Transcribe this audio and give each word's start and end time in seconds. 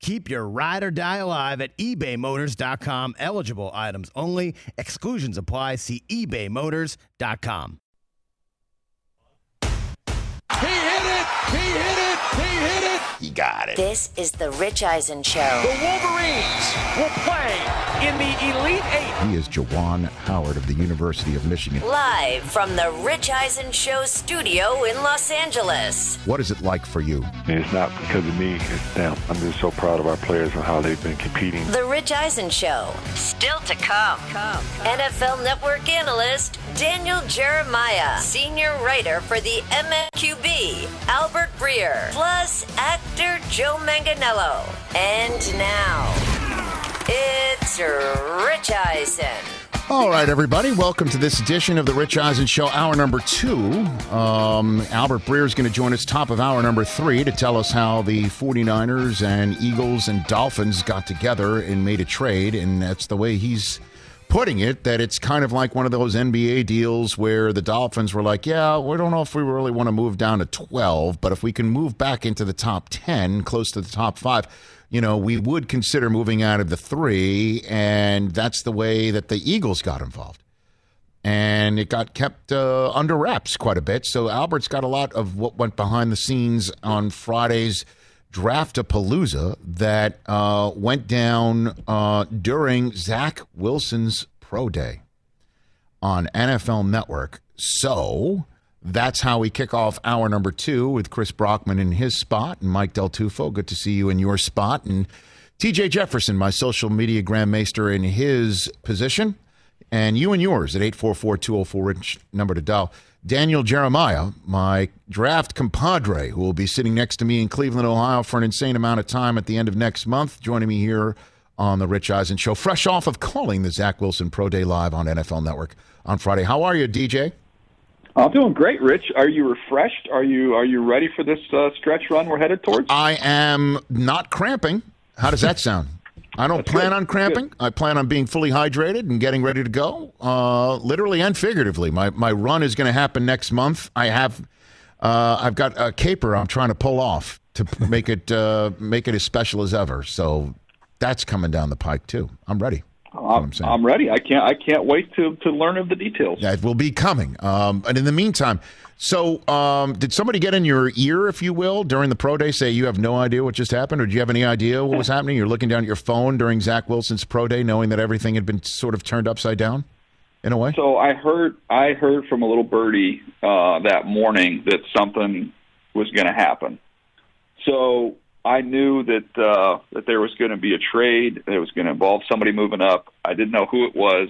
Keep 0.00 0.30
your 0.30 0.48
ride 0.48 0.82
or 0.82 0.90
die 0.90 1.18
alive 1.18 1.60
at 1.60 1.76
ebaymotors.com. 1.76 3.14
Eligible 3.18 3.70
items 3.74 4.10
only. 4.14 4.54
Exclusions 4.78 5.36
apply. 5.36 5.76
See 5.76 6.02
ebaymotors.com. 6.08 7.80
He 10.60 10.66
hit 10.66 11.04
it! 11.04 11.26
He 11.52 11.56
hit 11.56 11.98
it! 11.98 12.18
He 12.36 12.56
hit 12.58 12.94
it! 12.94 13.00
He 13.20 13.30
got 13.30 13.68
it. 13.68 13.76
This 13.76 14.10
is 14.16 14.32
the 14.32 14.50
Rich 14.52 14.82
Eisen 14.82 15.22
Show. 15.22 15.62
The 15.62 15.68
Wolverines 15.84 16.74
will 16.98 17.08
play 17.24 17.79
in 18.00 18.16
the 18.16 18.32
Elite 18.58 18.84
Eight. 18.94 19.28
He 19.28 19.34
is 19.36 19.46
Juwan 19.46 20.04
Howard 20.24 20.56
of 20.56 20.66
the 20.66 20.72
University 20.72 21.34
of 21.34 21.46
Michigan. 21.46 21.82
Live 21.86 22.42
from 22.42 22.74
the 22.74 22.90
Rich 23.02 23.28
Eisen 23.28 23.70
Show 23.72 24.04
studio 24.06 24.84
in 24.84 24.96
Los 24.96 25.30
Angeles. 25.30 26.16
What 26.24 26.40
is 26.40 26.50
it 26.50 26.62
like 26.62 26.86
for 26.86 27.02
you? 27.02 27.22
It's 27.46 27.70
not 27.74 27.90
because 28.00 28.26
of 28.26 28.38
me, 28.38 28.54
it's 28.54 28.94
them. 28.94 29.16
I'm 29.28 29.36
just 29.36 29.60
so 29.60 29.70
proud 29.70 30.00
of 30.00 30.06
our 30.06 30.16
players 30.16 30.54
and 30.54 30.64
how 30.64 30.80
they've 30.80 31.02
been 31.02 31.16
competing. 31.16 31.70
The 31.72 31.84
Rich 31.84 32.10
Eisen 32.10 32.48
Show. 32.48 32.90
Still 33.14 33.58
to 33.60 33.74
come. 33.74 34.18
come. 34.30 34.64
NFL 34.84 35.44
Network 35.44 35.86
analyst 35.88 36.58
Daniel 36.76 37.20
Jeremiah, 37.28 38.18
senior 38.20 38.78
writer 38.82 39.20
for 39.20 39.40
the 39.40 39.60
MMQB, 39.70 40.88
Albert 41.08 41.50
Breer, 41.58 42.10
plus 42.12 42.64
actor 42.78 43.38
Joe 43.50 43.76
Manganiello. 43.80 44.64
And 44.96 45.58
now, 45.58 46.49
it's 47.08 47.78
Rich 47.78 48.70
Eisen. 48.86 49.26
All 49.88 50.08
right, 50.08 50.28
everybody, 50.28 50.70
welcome 50.70 51.08
to 51.08 51.18
this 51.18 51.40
edition 51.40 51.76
of 51.76 51.84
the 51.84 51.92
Rich 51.92 52.16
Eisen 52.16 52.46
Show, 52.46 52.68
hour 52.68 52.94
number 52.94 53.18
two. 53.18 53.56
Um, 54.12 54.82
Albert 54.92 55.22
Breer 55.22 55.44
is 55.44 55.52
going 55.52 55.68
to 55.68 55.74
join 55.74 55.92
us 55.92 56.04
top 56.04 56.30
of 56.30 56.38
hour 56.38 56.62
number 56.62 56.84
three 56.84 57.24
to 57.24 57.32
tell 57.32 57.56
us 57.56 57.72
how 57.72 58.02
the 58.02 58.24
49ers 58.24 59.26
and 59.26 59.56
Eagles 59.60 60.06
and 60.06 60.24
Dolphins 60.26 60.84
got 60.84 61.08
together 61.08 61.60
and 61.60 61.84
made 61.84 62.00
a 62.00 62.04
trade. 62.04 62.54
And 62.54 62.80
that's 62.80 63.08
the 63.08 63.16
way 63.16 63.36
he's 63.36 63.80
putting 64.30 64.60
it, 64.60 64.84
that 64.84 65.00
it's 65.00 65.18
kind 65.18 65.44
of 65.44 65.50
like 65.52 65.74
one 65.74 65.84
of 65.84 65.90
those 65.90 66.14
NBA 66.14 66.64
deals 66.64 67.18
where 67.18 67.52
the 67.52 67.60
Dolphins 67.60 68.14
were 68.14 68.22
like, 68.22 68.46
yeah, 68.46 68.78
we 68.78 68.96
don't 68.96 69.10
know 69.10 69.22
if 69.22 69.34
we 69.34 69.42
really 69.42 69.72
want 69.72 69.88
to 69.88 69.92
move 69.92 70.16
down 70.16 70.38
to 70.38 70.46
12, 70.46 71.20
but 71.20 71.32
if 71.32 71.42
we 71.42 71.52
can 71.52 71.66
move 71.66 71.98
back 71.98 72.24
into 72.24 72.44
the 72.44 72.52
top 72.52 72.88
10, 72.90 73.42
close 73.42 73.72
to 73.72 73.80
the 73.80 73.90
top 73.90 74.18
five, 74.18 74.46
you 74.88 75.00
know, 75.00 75.16
we 75.16 75.36
would 75.36 75.68
consider 75.68 76.08
moving 76.08 76.42
out 76.42 76.60
of 76.60 76.70
the 76.70 76.76
three. 76.76 77.62
And 77.68 78.30
that's 78.30 78.62
the 78.62 78.72
way 78.72 79.10
that 79.10 79.28
the 79.28 79.50
Eagles 79.50 79.82
got 79.82 80.00
involved. 80.00 80.42
And 81.24 81.78
it 81.78 81.88
got 81.88 82.14
kept 82.14 82.52
uh, 82.52 82.92
under 82.92 83.16
wraps 83.16 83.56
quite 83.56 83.76
a 83.76 83.82
bit. 83.82 84.06
So 84.06 84.30
Albert's 84.30 84.68
got 84.68 84.84
a 84.84 84.88
lot 84.88 85.12
of 85.12 85.36
what 85.36 85.56
went 85.56 85.74
behind 85.74 86.10
the 86.10 86.16
scenes 86.16 86.70
on 86.82 87.10
Friday's 87.10 87.84
Draftapalooza 88.32 89.56
that 89.64 90.20
uh, 90.26 90.70
went 90.74 91.06
down 91.06 91.74
uh, 91.86 92.24
during 92.24 92.92
Zach 92.92 93.40
Wilson's 93.54 94.26
Pro 94.38 94.68
Day 94.68 95.00
on 96.02 96.28
NFL 96.34 96.88
Network. 96.88 97.40
So 97.56 98.46
that's 98.82 99.20
how 99.20 99.38
we 99.38 99.50
kick 99.50 99.74
off 99.74 99.98
hour 100.04 100.28
number 100.28 100.52
two 100.52 100.88
with 100.88 101.10
Chris 101.10 101.32
Brockman 101.32 101.78
in 101.78 101.92
his 101.92 102.14
spot 102.14 102.60
and 102.60 102.70
Mike 102.70 102.92
Del 102.92 103.10
Tufo. 103.10 103.52
Good 103.52 103.66
to 103.68 103.76
see 103.76 103.92
you 103.92 104.08
in 104.08 104.18
your 104.18 104.38
spot. 104.38 104.84
And 104.84 105.06
TJ 105.58 105.90
Jefferson, 105.90 106.36
my 106.36 106.50
social 106.50 106.88
media 106.88 107.22
grandmaster, 107.22 107.94
in 107.94 108.02
his 108.02 108.72
position. 108.82 109.36
And 109.92 110.16
you 110.16 110.32
and 110.32 110.40
yours 110.40 110.76
at 110.76 110.82
844 110.82 111.36
204 111.36 111.84
Rich, 111.84 112.18
number 112.32 112.54
to 112.54 112.62
dial. 112.62 112.92
Daniel 113.24 113.62
Jeremiah, 113.62 114.28
my 114.46 114.88
draft 115.08 115.54
compadre, 115.54 116.30
who 116.30 116.40
will 116.40 116.54
be 116.54 116.66
sitting 116.66 116.94
next 116.94 117.18
to 117.18 117.24
me 117.24 117.42
in 117.42 117.48
Cleveland, 117.48 117.86
Ohio 117.86 118.22
for 118.22 118.38
an 118.38 118.44
insane 118.44 118.76
amount 118.76 118.98
of 118.98 119.06
time 119.06 119.36
at 119.36 119.46
the 119.46 119.58
end 119.58 119.68
of 119.68 119.76
next 119.76 120.06
month, 120.06 120.40
joining 120.40 120.68
me 120.68 120.78
here 120.78 121.14
on 121.58 121.78
the 121.78 121.86
Rich 121.86 122.10
Eisen 122.10 122.38
Show, 122.38 122.54
fresh 122.54 122.86
off 122.86 123.06
of 123.06 123.20
calling 123.20 123.62
the 123.62 123.70
Zach 123.70 124.00
Wilson 124.00 124.30
Pro 124.30 124.48
Day 124.48 124.64
Live 124.64 124.94
on 124.94 125.04
NFL 125.04 125.44
Network 125.44 125.76
on 126.06 126.16
Friday. 126.16 126.44
How 126.44 126.62
are 126.62 126.74
you, 126.74 126.88
DJ? 126.88 127.32
I'm 128.16 128.32
doing 128.32 128.54
great, 128.54 128.80
Rich. 128.80 129.12
Are 129.14 129.28
you 129.28 129.48
refreshed? 129.48 130.08
Are 130.10 130.24
you 130.24 130.54
are 130.54 130.64
you 130.64 130.82
ready 130.82 131.08
for 131.14 131.22
this 131.22 131.38
uh, 131.52 131.70
stretch 131.76 132.10
run 132.10 132.26
we're 132.26 132.38
headed 132.38 132.62
towards? 132.62 132.86
I 132.90 133.18
am 133.20 133.78
not 133.88 134.30
cramping. 134.30 134.82
How 135.18 135.30
does 135.30 135.42
that 135.42 135.58
sound? 135.60 135.88
I 136.40 136.46
don't 136.46 136.58
That's 136.58 136.70
plan 136.70 136.90
good. 136.90 136.92
on 136.94 137.06
cramping. 137.06 137.48
Good. 137.48 137.56
I 137.60 137.68
plan 137.68 137.98
on 137.98 138.06
being 138.06 138.24
fully 138.26 138.50
hydrated 138.50 139.00
and 139.00 139.20
getting 139.20 139.42
ready 139.42 139.62
to 139.62 139.68
go, 139.68 140.14
uh, 140.22 140.76
literally 140.76 141.20
and 141.20 141.36
figuratively. 141.36 141.90
My 141.90 142.08
my 142.10 142.32
run 142.32 142.62
is 142.62 142.74
going 142.74 142.86
to 142.86 142.92
happen 142.92 143.26
next 143.26 143.52
month. 143.52 143.90
I 143.94 144.06
have 144.06 144.40
uh, 145.00 145.38
I've 145.38 145.54
got 145.54 145.74
a 145.76 145.92
caper 145.92 146.34
I'm 146.34 146.46
trying 146.46 146.68
to 146.68 146.74
pull 146.74 146.98
off 146.98 147.40
to 147.54 147.66
make 147.88 148.08
it 148.08 148.32
uh, 148.32 148.70
make 148.78 149.06
it 149.06 149.14
as 149.14 149.22
special 149.22 149.60
as 149.62 149.74
ever. 149.74 150.02
So 150.02 150.54
that's 150.98 151.26
coming 151.26 151.50
down 151.50 151.68
the 151.68 151.76
pike 151.76 152.06
too. 152.06 152.30
I'm 152.46 152.58
ready. 152.58 152.84
I'm. 153.12 153.52
I'm 153.64 153.84
ready. 153.84 154.10
I 154.10 154.18
can't 154.18 154.44
I 154.44 154.54
can't 154.54 154.84
wait 154.84 155.12
to 155.14 155.36
to 155.36 155.50
learn 155.50 155.76
of 155.76 155.88
the 155.88 155.96
details. 155.96 156.40
That 156.40 156.62
will 156.62 156.74
be 156.74 156.90
coming. 156.90 157.36
Um, 157.40 157.84
and 157.86 157.98
in 157.98 158.04
the 158.04 158.12
meantime, 158.12 158.60
so 158.96 159.46
um, 159.48 159.94
did 159.94 160.12
somebody 160.12 160.38
get 160.38 160.54
in 160.54 160.64
your 160.64 160.92
ear, 160.94 161.26
if 161.26 161.42
you 161.42 161.52
will, 161.52 161.84
during 161.84 162.10
the 162.10 162.16
pro 162.16 162.36
day, 162.36 162.52
say 162.52 162.70
you 162.70 162.86
have 162.86 162.98
no 162.98 163.16
idea 163.16 163.42
what 163.42 163.54
just 163.54 163.70
happened, 163.70 164.00
or 164.00 164.06
do 164.06 164.12
you 164.12 164.20
have 164.20 164.30
any 164.30 164.44
idea 164.44 164.84
what 164.84 164.98
was 164.98 165.08
happening? 165.08 165.36
You're 165.36 165.48
looking 165.48 165.68
down 165.68 165.82
at 165.82 165.86
your 165.86 165.96
phone 165.96 166.38
during 166.38 166.60
Zach 166.60 166.88
Wilson's 166.88 167.24
pro 167.24 167.48
day, 167.48 167.62
knowing 167.62 167.88
that 167.88 167.98
everything 167.98 168.34
had 168.34 168.46
been 168.46 168.62
sort 168.62 168.94
of 168.94 169.02
turned 169.02 169.26
upside 169.26 169.58
down, 169.58 169.84
in 170.42 170.52
a 170.52 170.56
way. 170.56 170.72
So 170.76 170.96
I 170.96 171.14
heard 171.14 171.56
I 171.68 171.94
heard 171.94 172.26
from 172.26 172.42
a 172.42 172.46
little 172.46 172.64
birdie 172.64 173.22
uh, 173.42 173.80
that 173.80 174.06
morning 174.06 174.62
that 174.66 174.80
something 174.96 175.52
was 175.94 176.10
going 176.12 176.26
to 176.26 176.32
happen. 176.32 176.78
So 177.64 178.16
I 178.44 178.62
knew 178.62 179.02
that 179.04 179.38
uh, 179.38 179.80
that 179.92 180.06
there 180.06 180.20
was 180.20 180.34
going 180.36 180.50
to 180.50 180.56
be 180.56 180.74
a 180.74 180.78
trade. 180.78 181.42
That 181.46 181.60
was 181.60 181.70
going 181.72 181.86
to 181.86 181.92
involve 181.92 182.22
somebody 182.30 182.52
moving 182.52 182.80
up. 182.80 183.12
I 183.24 183.34
didn't 183.34 183.50
know 183.52 183.66
who 183.66 183.84
it 183.86 183.94
was, 183.94 184.28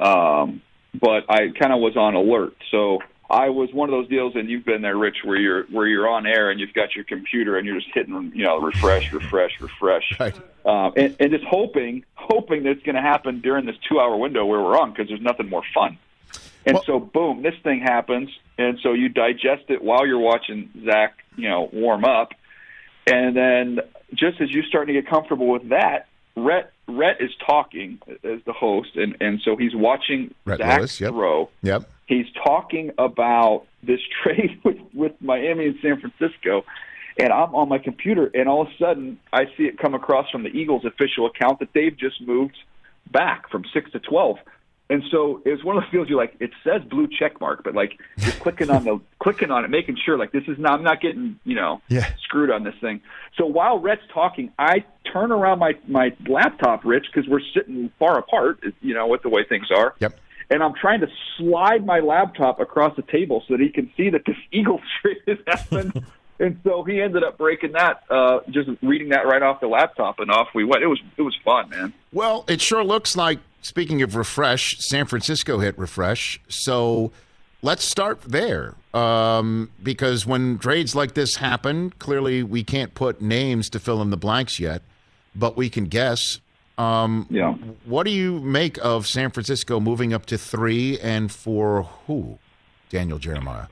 um, 0.00 0.62
but 0.94 1.24
I 1.30 1.48
kind 1.58 1.72
of 1.72 1.80
was 1.80 1.96
on 1.96 2.14
alert. 2.14 2.54
So 2.70 2.98
I 3.30 3.50
was 3.50 3.72
one 3.72 3.88
of 3.88 3.92
those 3.92 4.08
deals, 4.08 4.34
and 4.36 4.48
you've 4.48 4.64
been 4.64 4.82
there, 4.82 4.96
Rich, 4.96 5.18
where 5.24 5.36
you're 5.36 5.64
where 5.66 5.86
you're 5.86 6.08
on 6.08 6.26
air 6.26 6.50
and 6.50 6.58
you've 6.60 6.72
got 6.74 6.94
your 6.94 7.04
computer 7.04 7.56
and 7.56 7.66
you're 7.66 7.76
just 7.78 7.90
hitting, 7.94 8.32
you 8.34 8.44
know, 8.44 8.58
refresh, 8.60 9.12
refresh, 9.12 9.60
refresh, 9.60 10.16
Right. 10.18 10.36
um, 10.64 10.92
and, 10.96 11.16
and 11.20 11.30
just 11.30 11.44
hoping, 11.44 12.04
hoping 12.14 12.64
that 12.64 12.70
it's 12.70 12.82
going 12.82 12.96
to 12.96 13.02
happen 13.02 13.40
during 13.40 13.66
this 13.66 13.76
two-hour 13.88 14.16
window 14.16 14.44
where 14.44 14.60
we're 14.60 14.78
on 14.78 14.90
because 14.92 15.08
there's 15.08 15.20
nothing 15.20 15.48
more 15.48 15.62
fun. 15.74 15.98
And 16.64 16.74
Well- 16.74 16.84
so, 16.84 16.98
boom, 17.00 17.42
this 17.42 17.54
thing 17.62 17.80
happens, 17.80 18.28
and 18.58 18.78
so 18.82 18.92
you 18.92 19.08
digest 19.08 19.64
it 19.68 19.82
while 19.82 20.04
you're 20.06 20.18
watching 20.18 20.70
Zach, 20.84 21.14
you 21.36 21.48
know, 21.48 21.68
warm 21.72 22.04
up, 22.04 22.32
and 23.06 23.36
then 23.36 23.80
just 24.14 24.40
as 24.40 24.50
you're 24.50 24.64
starting 24.64 24.94
to 24.94 25.00
get 25.00 25.10
comfortable 25.10 25.48
with 25.48 25.68
that, 25.68 26.06
Rhett 26.36 26.72
Rhett 26.86 27.20
is 27.20 27.30
talking 27.44 27.98
as 28.22 28.40
the 28.44 28.52
host, 28.52 28.96
and 28.96 29.16
and 29.20 29.40
so 29.42 29.56
he's 29.56 29.74
watching 29.74 30.34
Rhett 30.44 30.58
Zach 30.58 30.78
Lewis, 30.78 31.00
yep. 31.00 31.10
throw. 31.10 31.50
Yep. 31.62 31.90
He's 32.06 32.26
talking 32.44 32.92
about 32.98 33.64
this 33.82 34.00
trade 34.22 34.60
with 34.64 34.78
with 34.92 35.12
Miami 35.20 35.66
and 35.66 35.76
San 35.80 36.00
Francisco, 36.00 36.64
and 37.18 37.32
I'm 37.32 37.54
on 37.54 37.68
my 37.68 37.78
computer, 37.78 38.30
and 38.34 38.48
all 38.48 38.62
of 38.62 38.68
a 38.68 38.76
sudden 38.78 39.18
I 39.32 39.46
see 39.56 39.64
it 39.64 39.78
come 39.78 39.94
across 39.94 40.30
from 40.30 40.42
the 40.42 40.50
Eagles 40.50 40.84
official 40.84 41.26
account 41.26 41.60
that 41.60 41.72
they've 41.72 41.96
just 41.96 42.20
moved 42.20 42.56
back 43.10 43.50
from 43.50 43.64
six 43.72 43.90
to 43.92 43.98
twelve. 43.98 44.38
And 44.88 45.02
so 45.10 45.42
it's 45.44 45.64
one 45.64 45.76
of 45.76 45.82
those 45.82 45.90
deals 45.90 46.08
you're 46.08 46.16
like, 46.18 46.36
it 46.38 46.50
says 46.62 46.80
blue 46.88 47.08
check 47.08 47.40
mark, 47.40 47.64
but 47.64 47.74
like 47.74 47.98
you're 48.18 48.32
clicking 48.34 48.70
on 48.70 48.84
the 48.84 49.00
clicking 49.18 49.50
on 49.50 49.64
it, 49.64 49.68
making 49.70 49.96
sure 50.04 50.16
like 50.16 50.30
this 50.30 50.44
is 50.46 50.58
not 50.58 50.74
I'm 50.78 50.84
not 50.84 51.00
getting, 51.00 51.40
you 51.44 51.56
know, 51.56 51.80
Yeah. 51.88 52.08
screwed 52.22 52.50
on 52.50 52.62
this 52.62 52.74
thing. 52.80 53.00
So 53.36 53.46
while 53.46 53.80
Rhett's 53.80 54.02
talking, 54.14 54.52
I 54.58 54.84
turn 55.12 55.32
around 55.32 55.58
my 55.58 55.72
my 55.88 56.14
laptop, 56.28 56.84
Rich, 56.84 57.06
because 57.12 57.28
we're 57.28 57.40
sitting 57.52 57.90
far 57.98 58.16
apart, 58.18 58.60
you 58.80 58.94
know, 58.94 59.08
with 59.08 59.22
the 59.22 59.28
way 59.28 59.44
things 59.44 59.72
are 59.76 59.94
Yep. 59.98 60.18
and 60.50 60.62
I'm 60.62 60.74
trying 60.74 61.00
to 61.00 61.08
slide 61.36 61.84
my 61.84 61.98
laptop 61.98 62.60
across 62.60 62.94
the 62.94 63.02
table 63.02 63.42
so 63.48 63.54
that 63.54 63.60
he 63.60 63.70
can 63.70 63.90
see 63.96 64.10
that 64.10 64.24
this 64.24 64.36
Eagles 64.52 64.82
trade 65.02 65.18
has 65.26 65.38
happened. 65.48 66.04
and 66.38 66.60
so 66.62 66.84
he 66.84 67.00
ended 67.00 67.24
up 67.24 67.38
breaking 67.38 67.72
that, 67.72 68.04
uh, 68.08 68.38
just 68.50 68.68
reading 68.82 69.08
that 69.08 69.26
right 69.26 69.42
off 69.42 69.58
the 69.60 69.66
laptop, 69.66 70.20
and 70.20 70.30
off 70.30 70.48
we 70.54 70.62
went. 70.62 70.84
It 70.84 70.86
was 70.86 71.00
it 71.16 71.22
was 71.22 71.34
fun, 71.44 71.70
man. 71.70 71.92
Well, 72.12 72.44
it 72.46 72.60
sure 72.60 72.84
looks 72.84 73.16
like, 73.16 73.38
speaking 73.66 74.00
of 74.02 74.14
refresh, 74.14 74.78
San 74.78 75.06
Francisco 75.06 75.58
hit 75.58 75.76
refresh. 75.78 76.40
So 76.48 77.10
let's 77.62 77.84
start 77.84 78.22
there. 78.22 78.74
Um, 78.94 79.70
because 79.82 80.24
when 80.24 80.58
trades 80.58 80.94
like 80.94 81.14
this 81.14 81.36
happen, 81.36 81.90
clearly 81.98 82.42
we 82.42 82.62
can't 82.64 82.94
put 82.94 83.20
names 83.20 83.68
to 83.70 83.78
fill 83.80 84.00
in 84.02 84.10
the 84.10 84.16
blanks 84.16 84.58
yet, 84.60 84.82
but 85.34 85.56
we 85.56 85.68
can 85.68 85.84
guess 85.86 86.40
Um, 86.78 87.26
Yeah. 87.30 87.54
What 87.86 88.04
do 88.04 88.10
you 88.12 88.38
make 88.40 88.76
of 88.84 89.06
San 89.06 89.30
Francisco 89.30 89.80
moving 89.80 90.12
up 90.12 90.26
to 90.26 90.36
three 90.36 90.98
and 91.00 91.32
for 91.32 91.84
who? 92.06 92.38
Daniel 92.90 93.18
Jeremiah. 93.18 93.66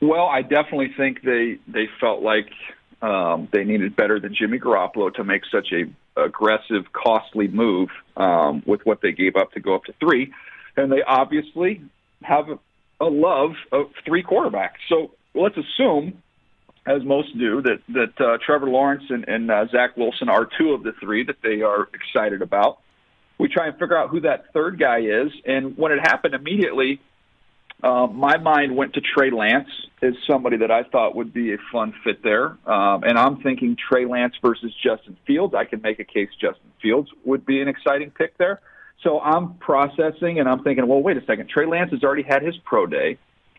Well, 0.00 0.26
I 0.26 0.40
definitely 0.40 0.92
think 0.96 1.20
they 1.22 1.58
they 1.68 1.88
felt 2.00 2.22
like 2.22 2.48
um, 3.02 3.48
they 3.52 3.64
needed 3.64 3.94
better 3.96 4.18
than 4.18 4.34
Jimmy 4.34 4.58
Garoppolo 4.58 5.12
to 5.14 5.24
make 5.24 5.42
such 5.52 5.72
a 5.72 5.84
aggressive, 6.16 6.92
costly 6.92 7.48
move 7.48 7.88
um, 8.16 8.62
with 8.66 8.80
what 8.84 9.00
they 9.02 9.12
gave 9.12 9.36
up 9.36 9.52
to 9.52 9.60
go 9.60 9.74
up 9.74 9.84
to 9.84 9.92
three, 10.00 10.32
and 10.76 10.90
they 10.90 11.02
obviously 11.02 11.82
have 12.22 12.48
a, 13.00 13.04
love 13.04 13.52
of 13.72 13.86
three 14.04 14.22
quarterbacks. 14.22 14.80
So 14.88 15.12
let's 15.34 15.56
assume, 15.56 16.22
as 16.86 17.04
most 17.04 17.36
do, 17.38 17.62
that 17.62 17.82
that 17.88 18.20
uh, 18.20 18.38
Trevor 18.44 18.68
Lawrence 18.68 19.04
and, 19.10 19.28
and 19.28 19.50
uh, 19.50 19.66
Zach 19.70 19.96
Wilson 19.96 20.28
are 20.28 20.48
two 20.58 20.72
of 20.72 20.82
the 20.82 20.92
three 21.00 21.24
that 21.24 21.36
they 21.42 21.62
are 21.62 21.88
excited 21.92 22.42
about. 22.42 22.78
We 23.38 23.48
try 23.48 23.66
and 23.66 23.78
figure 23.78 23.98
out 23.98 24.08
who 24.08 24.20
that 24.20 24.52
third 24.54 24.78
guy 24.78 25.00
is, 25.00 25.30
and 25.44 25.76
when 25.76 25.92
it 25.92 26.00
happened 26.00 26.34
immediately, 26.34 27.00
uh, 27.82 28.06
my 28.06 28.36
mind 28.38 28.76
went 28.76 28.94
to 28.94 29.00
Trey 29.00 29.30
Lance 29.30 29.68
as 30.02 30.14
somebody 30.26 30.58
that 30.58 30.70
I 30.70 30.82
thought 30.84 31.14
would 31.14 31.32
be 31.32 31.52
a 31.52 31.58
fun 31.72 31.94
fit 32.04 32.22
there. 32.22 32.56
Um, 32.66 33.04
and 33.04 33.18
I'm 33.18 33.42
thinking 33.42 33.76
Trey 33.76 34.06
Lance 34.06 34.34
versus 34.42 34.72
Justin 34.82 35.16
Fields. 35.26 35.54
I 35.54 35.64
can 35.64 35.82
make 35.82 35.98
a 36.00 36.04
case 36.04 36.28
Justin 36.40 36.70
Fields 36.80 37.10
would 37.24 37.44
be 37.44 37.60
an 37.60 37.68
exciting 37.68 38.10
pick 38.10 38.36
there. 38.38 38.60
So 39.02 39.20
I'm 39.20 39.54
processing 39.54 40.40
and 40.40 40.48
I'm 40.48 40.62
thinking, 40.62 40.86
well, 40.86 41.02
wait 41.02 41.16
a 41.16 41.24
second. 41.26 41.48
Trey 41.48 41.66
Lance 41.66 41.90
has 41.92 42.02
already 42.02 42.22
had 42.22 42.42
his 42.42 42.56
pro 42.64 42.86
day. 42.86 43.18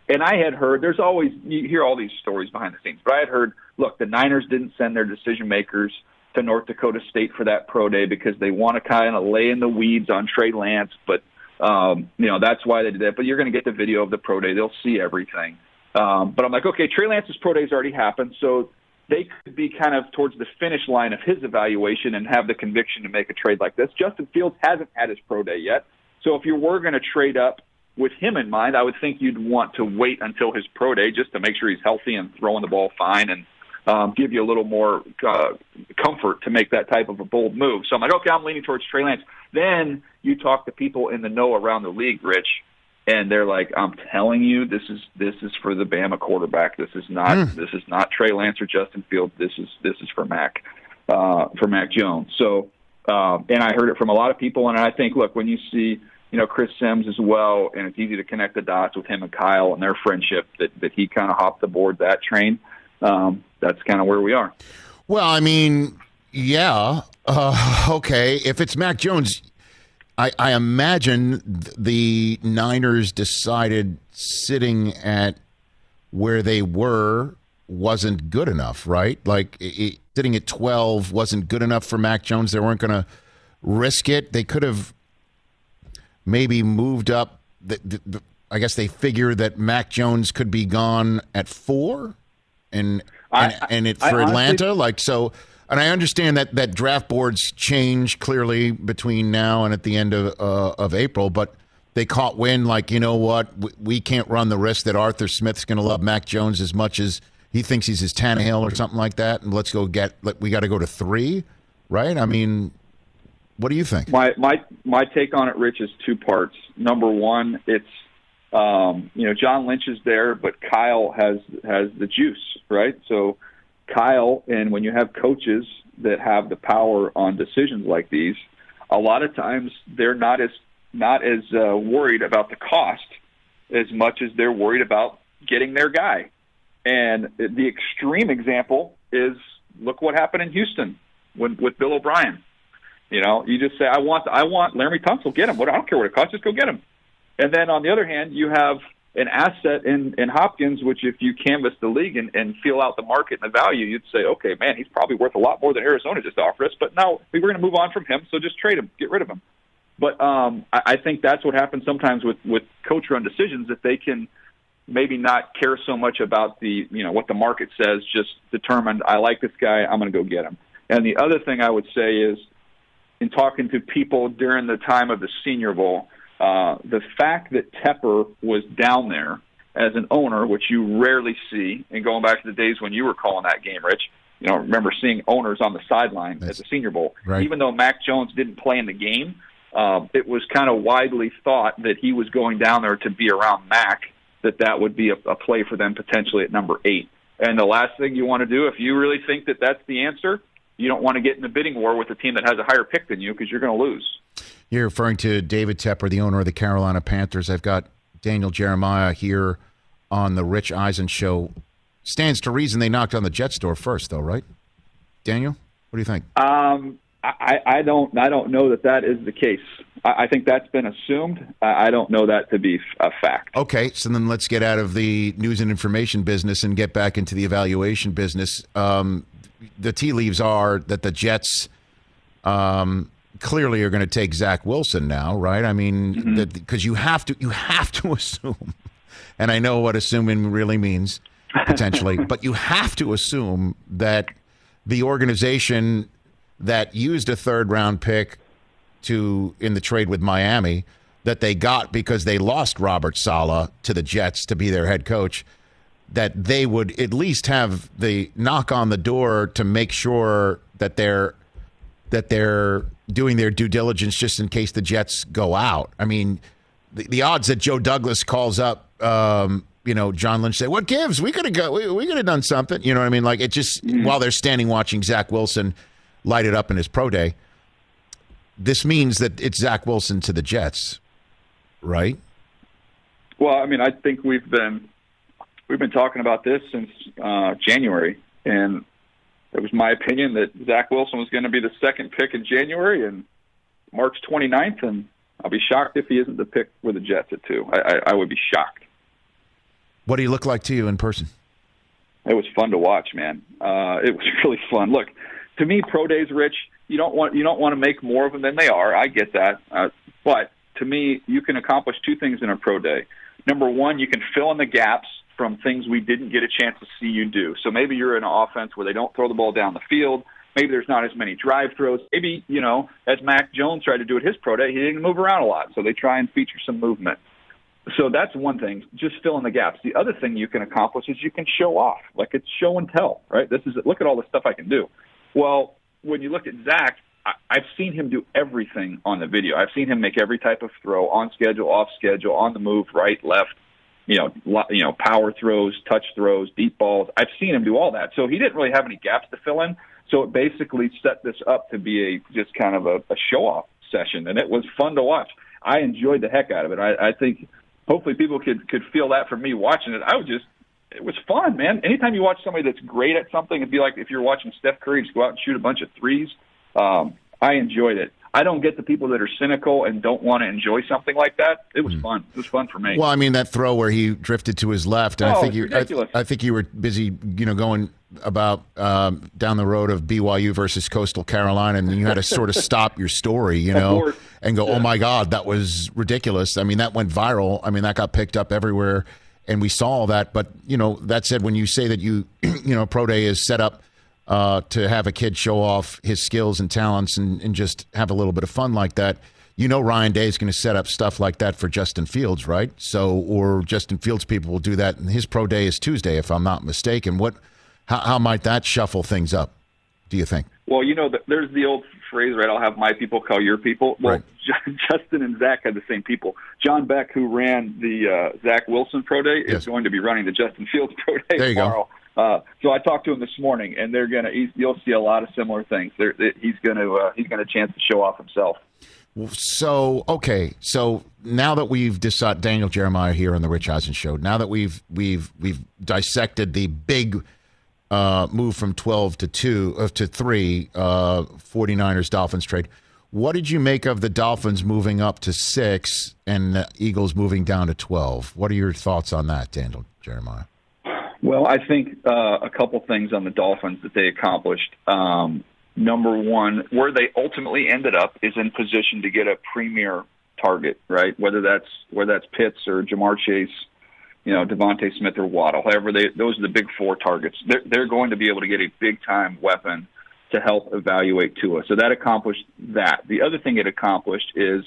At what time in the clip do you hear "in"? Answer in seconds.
9.50-9.60, 28.38-28.50, 41.10-41.22, 140.44-140.52, 149.86-150.13, 150.18-150.30, 173.20-173.29, 188.77-188.86, 201.38-201.44, 249.60-249.74, 264.40-264.50, 276.70-276.78, 292.34-292.46, 300.88-300.98, 312.42-312.50, 314.51-314.58, 318.17-318.24, 329.38-329.44, 349.62-349.76, 458.36-458.51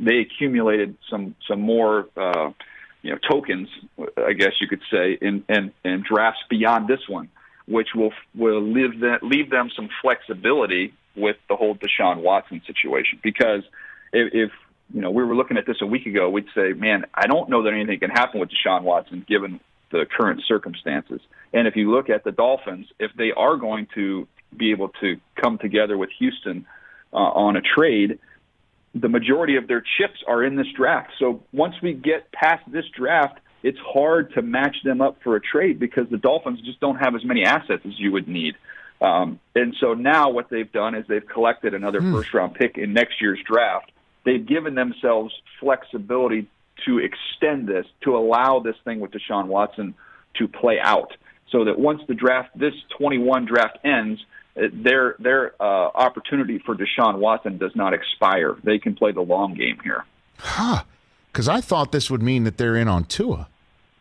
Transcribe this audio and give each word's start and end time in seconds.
they 0.00 0.18
accumulated 0.18 0.96
some 1.10 1.34
some 1.48 1.60
more 1.60 2.08
uh, 2.16 2.50
you 3.06 3.12
know 3.12 3.18
tokens, 3.30 3.68
I 4.16 4.32
guess 4.32 4.52
you 4.60 4.66
could 4.66 4.82
say, 4.90 5.16
in 5.20 5.44
and 5.48 5.70
and 5.84 6.02
drafts 6.02 6.40
beyond 6.50 6.88
this 6.88 7.08
one, 7.08 7.28
which 7.66 7.88
will 7.94 8.12
will 8.34 8.60
leave 8.60 9.00
that 9.00 9.22
leave 9.22 9.48
them 9.48 9.70
some 9.76 9.88
flexibility 10.02 10.92
with 11.14 11.36
the 11.48 11.54
whole 11.54 11.76
Deshaun 11.76 12.18
Watson 12.18 12.60
situation. 12.66 13.20
Because 13.22 13.62
if, 14.12 14.34
if 14.34 14.50
you 14.92 15.00
know 15.00 15.12
we 15.12 15.22
were 15.22 15.36
looking 15.36 15.56
at 15.56 15.66
this 15.66 15.76
a 15.80 15.86
week 15.86 16.06
ago, 16.06 16.28
we'd 16.28 16.48
say, 16.52 16.72
man, 16.72 17.04
I 17.14 17.28
don't 17.28 17.48
know 17.48 17.62
that 17.62 17.72
anything 17.72 18.00
can 18.00 18.10
happen 18.10 18.40
with 18.40 18.50
Deshaun 18.50 18.82
Watson 18.82 19.24
given 19.28 19.60
the 19.92 20.04
current 20.04 20.42
circumstances. 20.48 21.20
And 21.52 21.68
if 21.68 21.76
you 21.76 21.92
look 21.92 22.10
at 22.10 22.24
the 22.24 22.32
Dolphins, 22.32 22.88
if 22.98 23.12
they 23.16 23.30
are 23.30 23.56
going 23.56 23.86
to 23.94 24.26
be 24.56 24.72
able 24.72 24.88
to 25.00 25.16
come 25.40 25.58
together 25.58 25.96
with 25.96 26.10
Houston 26.18 26.66
uh, 27.12 27.18
on 27.18 27.56
a 27.56 27.60
trade, 27.60 28.18
the 29.00 29.08
majority 29.08 29.56
of 29.56 29.68
their 29.68 29.82
chips 29.98 30.22
are 30.26 30.44
in 30.44 30.56
this 30.56 30.66
draft. 30.76 31.12
So 31.18 31.42
once 31.52 31.74
we 31.82 31.92
get 31.92 32.30
past 32.32 32.64
this 32.70 32.84
draft, 32.96 33.38
it's 33.62 33.78
hard 33.78 34.32
to 34.34 34.42
match 34.42 34.76
them 34.84 35.00
up 35.00 35.18
for 35.22 35.36
a 35.36 35.40
trade 35.40 35.78
because 35.78 36.08
the 36.10 36.18
Dolphins 36.18 36.60
just 36.64 36.80
don't 36.80 36.96
have 36.96 37.14
as 37.14 37.24
many 37.24 37.44
assets 37.44 37.82
as 37.84 37.98
you 37.98 38.12
would 38.12 38.28
need. 38.28 38.54
Um, 39.00 39.40
and 39.54 39.74
so 39.80 39.94
now 39.94 40.30
what 40.30 40.48
they've 40.50 40.70
done 40.70 40.94
is 40.94 41.04
they've 41.08 41.26
collected 41.26 41.74
another 41.74 42.00
first 42.00 42.32
round 42.32 42.54
pick 42.54 42.78
in 42.78 42.92
next 42.92 43.20
year's 43.20 43.40
draft. 43.46 43.90
They've 44.24 44.44
given 44.44 44.74
themselves 44.74 45.34
flexibility 45.60 46.48
to 46.86 46.98
extend 46.98 47.68
this, 47.68 47.86
to 48.02 48.16
allow 48.16 48.60
this 48.60 48.76
thing 48.84 49.00
with 49.00 49.10
Deshaun 49.10 49.46
Watson 49.46 49.94
to 50.36 50.48
play 50.48 50.78
out. 50.80 51.12
So 51.50 51.64
that 51.64 51.78
once 51.78 52.02
the 52.08 52.14
draft, 52.14 52.58
this 52.58 52.74
21 52.98 53.46
draft 53.46 53.78
ends, 53.84 54.20
their 54.72 55.16
their 55.18 55.52
uh, 55.60 55.90
opportunity 55.94 56.58
for 56.58 56.74
Deshaun 56.74 57.18
Watson 57.18 57.58
does 57.58 57.74
not 57.74 57.92
expire. 57.92 58.56
They 58.64 58.78
can 58.78 58.94
play 58.94 59.12
the 59.12 59.20
long 59.20 59.54
game 59.54 59.78
here. 59.82 60.04
Huh? 60.38 60.82
Because 61.32 61.48
I 61.48 61.60
thought 61.60 61.92
this 61.92 62.10
would 62.10 62.22
mean 62.22 62.44
that 62.44 62.56
they're 62.56 62.76
in 62.76 62.88
on 62.88 63.04
Tua, 63.04 63.48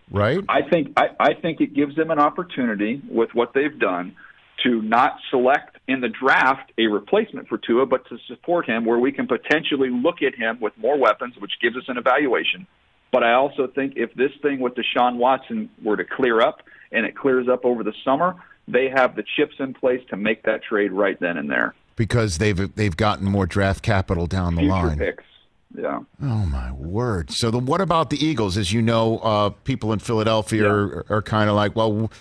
right? 0.10 0.40
I 0.48 0.62
think 0.62 0.94
I, 0.96 1.10
I 1.20 1.34
think 1.34 1.60
it 1.60 1.74
gives 1.74 1.96
them 1.96 2.12
an 2.12 2.20
opportunity 2.20 3.02
with 3.10 3.34
what 3.34 3.54
they've 3.54 3.78
done 3.78 4.16
to 4.64 4.82
not 4.82 5.18
select 5.30 5.78
in 5.88 6.00
the 6.00 6.08
draft 6.08 6.72
a 6.78 6.88
replacement 6.88 7.48
for 7.50 7.58
Tua, 7.58 7.86
but 7.86 8.08
to 8.08 8.18
support 8.28 8.66
him 8.68 8.86
where 8.86 8.98
we 8.98 9.12
can 9.12 9.28
potentially 9.28 9.90
look 9.90 10.22
at 10.22 10.34
him 10.34 10.60
with 10.62 10.74
more 10.78 10.98
weapons, 10.98 11.36
which 11.38 11.52
gives 11.62 11.76
us 11.76 11.84
an 11.88 11.98
evaluation. 11.98 12.66
But 13.12 13.24
I 13.24 13.34
also 13.34 13.68
think 13.68 13.94
if 13.96 14.14
this 14.14 14.32
thing 14.42 14.60
with 14.60 14.74
Deshaun 14.76 15.18
Watson 15.18 15.70
were 15.84 15.98
to 15.98 16.04
clear 16.04 16.42
up 16.42 16.62
and 16.92 17.06
it 17.06 17.16
clears 17.16 17.48
up 17.48 17.66
over 17.66 17.84
the 17.84 17.94
summer, 18.04 18.36
they 18.68 18.90
have 18.90 19.16
the 19.16 19.24
chips 19.36 19.56
in 19.60 19.74
place 19.74 20.02
to 20.10 20.18
make 20.18 20.44
that 20.44 20.64
trade 20.64 20.92
right 20.92 21.20
then 21.20 21.38
and 21.38 21.50
there. 21.50 21.74
Because 21.96 22.38
they've 22.40 22.74
they've 22.76 22.96
gotten 22.98 23.26
more 23.26 23.46
draft 23.46 23.82
capital 23.84 24.28
down 24.28 24.56
the 24.56 24.62
Future 24.62 24.74
line. 24.74 24.98
picks. 24.98 25.24
Yeah. 25.78 26.00
Oh 26.22 26.46
my 26.46 26.72
word! 26.72 27.32
So 27.32 27.52
the, 27.52 27.60
what 27.60 27.82
about 27.82 28.10
the 28.10 28.24
Eagles? 28.26 28.58
As 28.58 28.72
you 28.74 28.82
know, 28.82 29.18
uh, 29.20 29.50
people 29.50 29.92
in 29.94 30.00
Philadelphia 30.00 30.64
Yeah. 30.64 30.68
are, 30.70 31.06
are 31.10 31.22
kind 31.22 31.50
of 31.50 31.56
like, 31.56 31.76
well, 31.76 32.12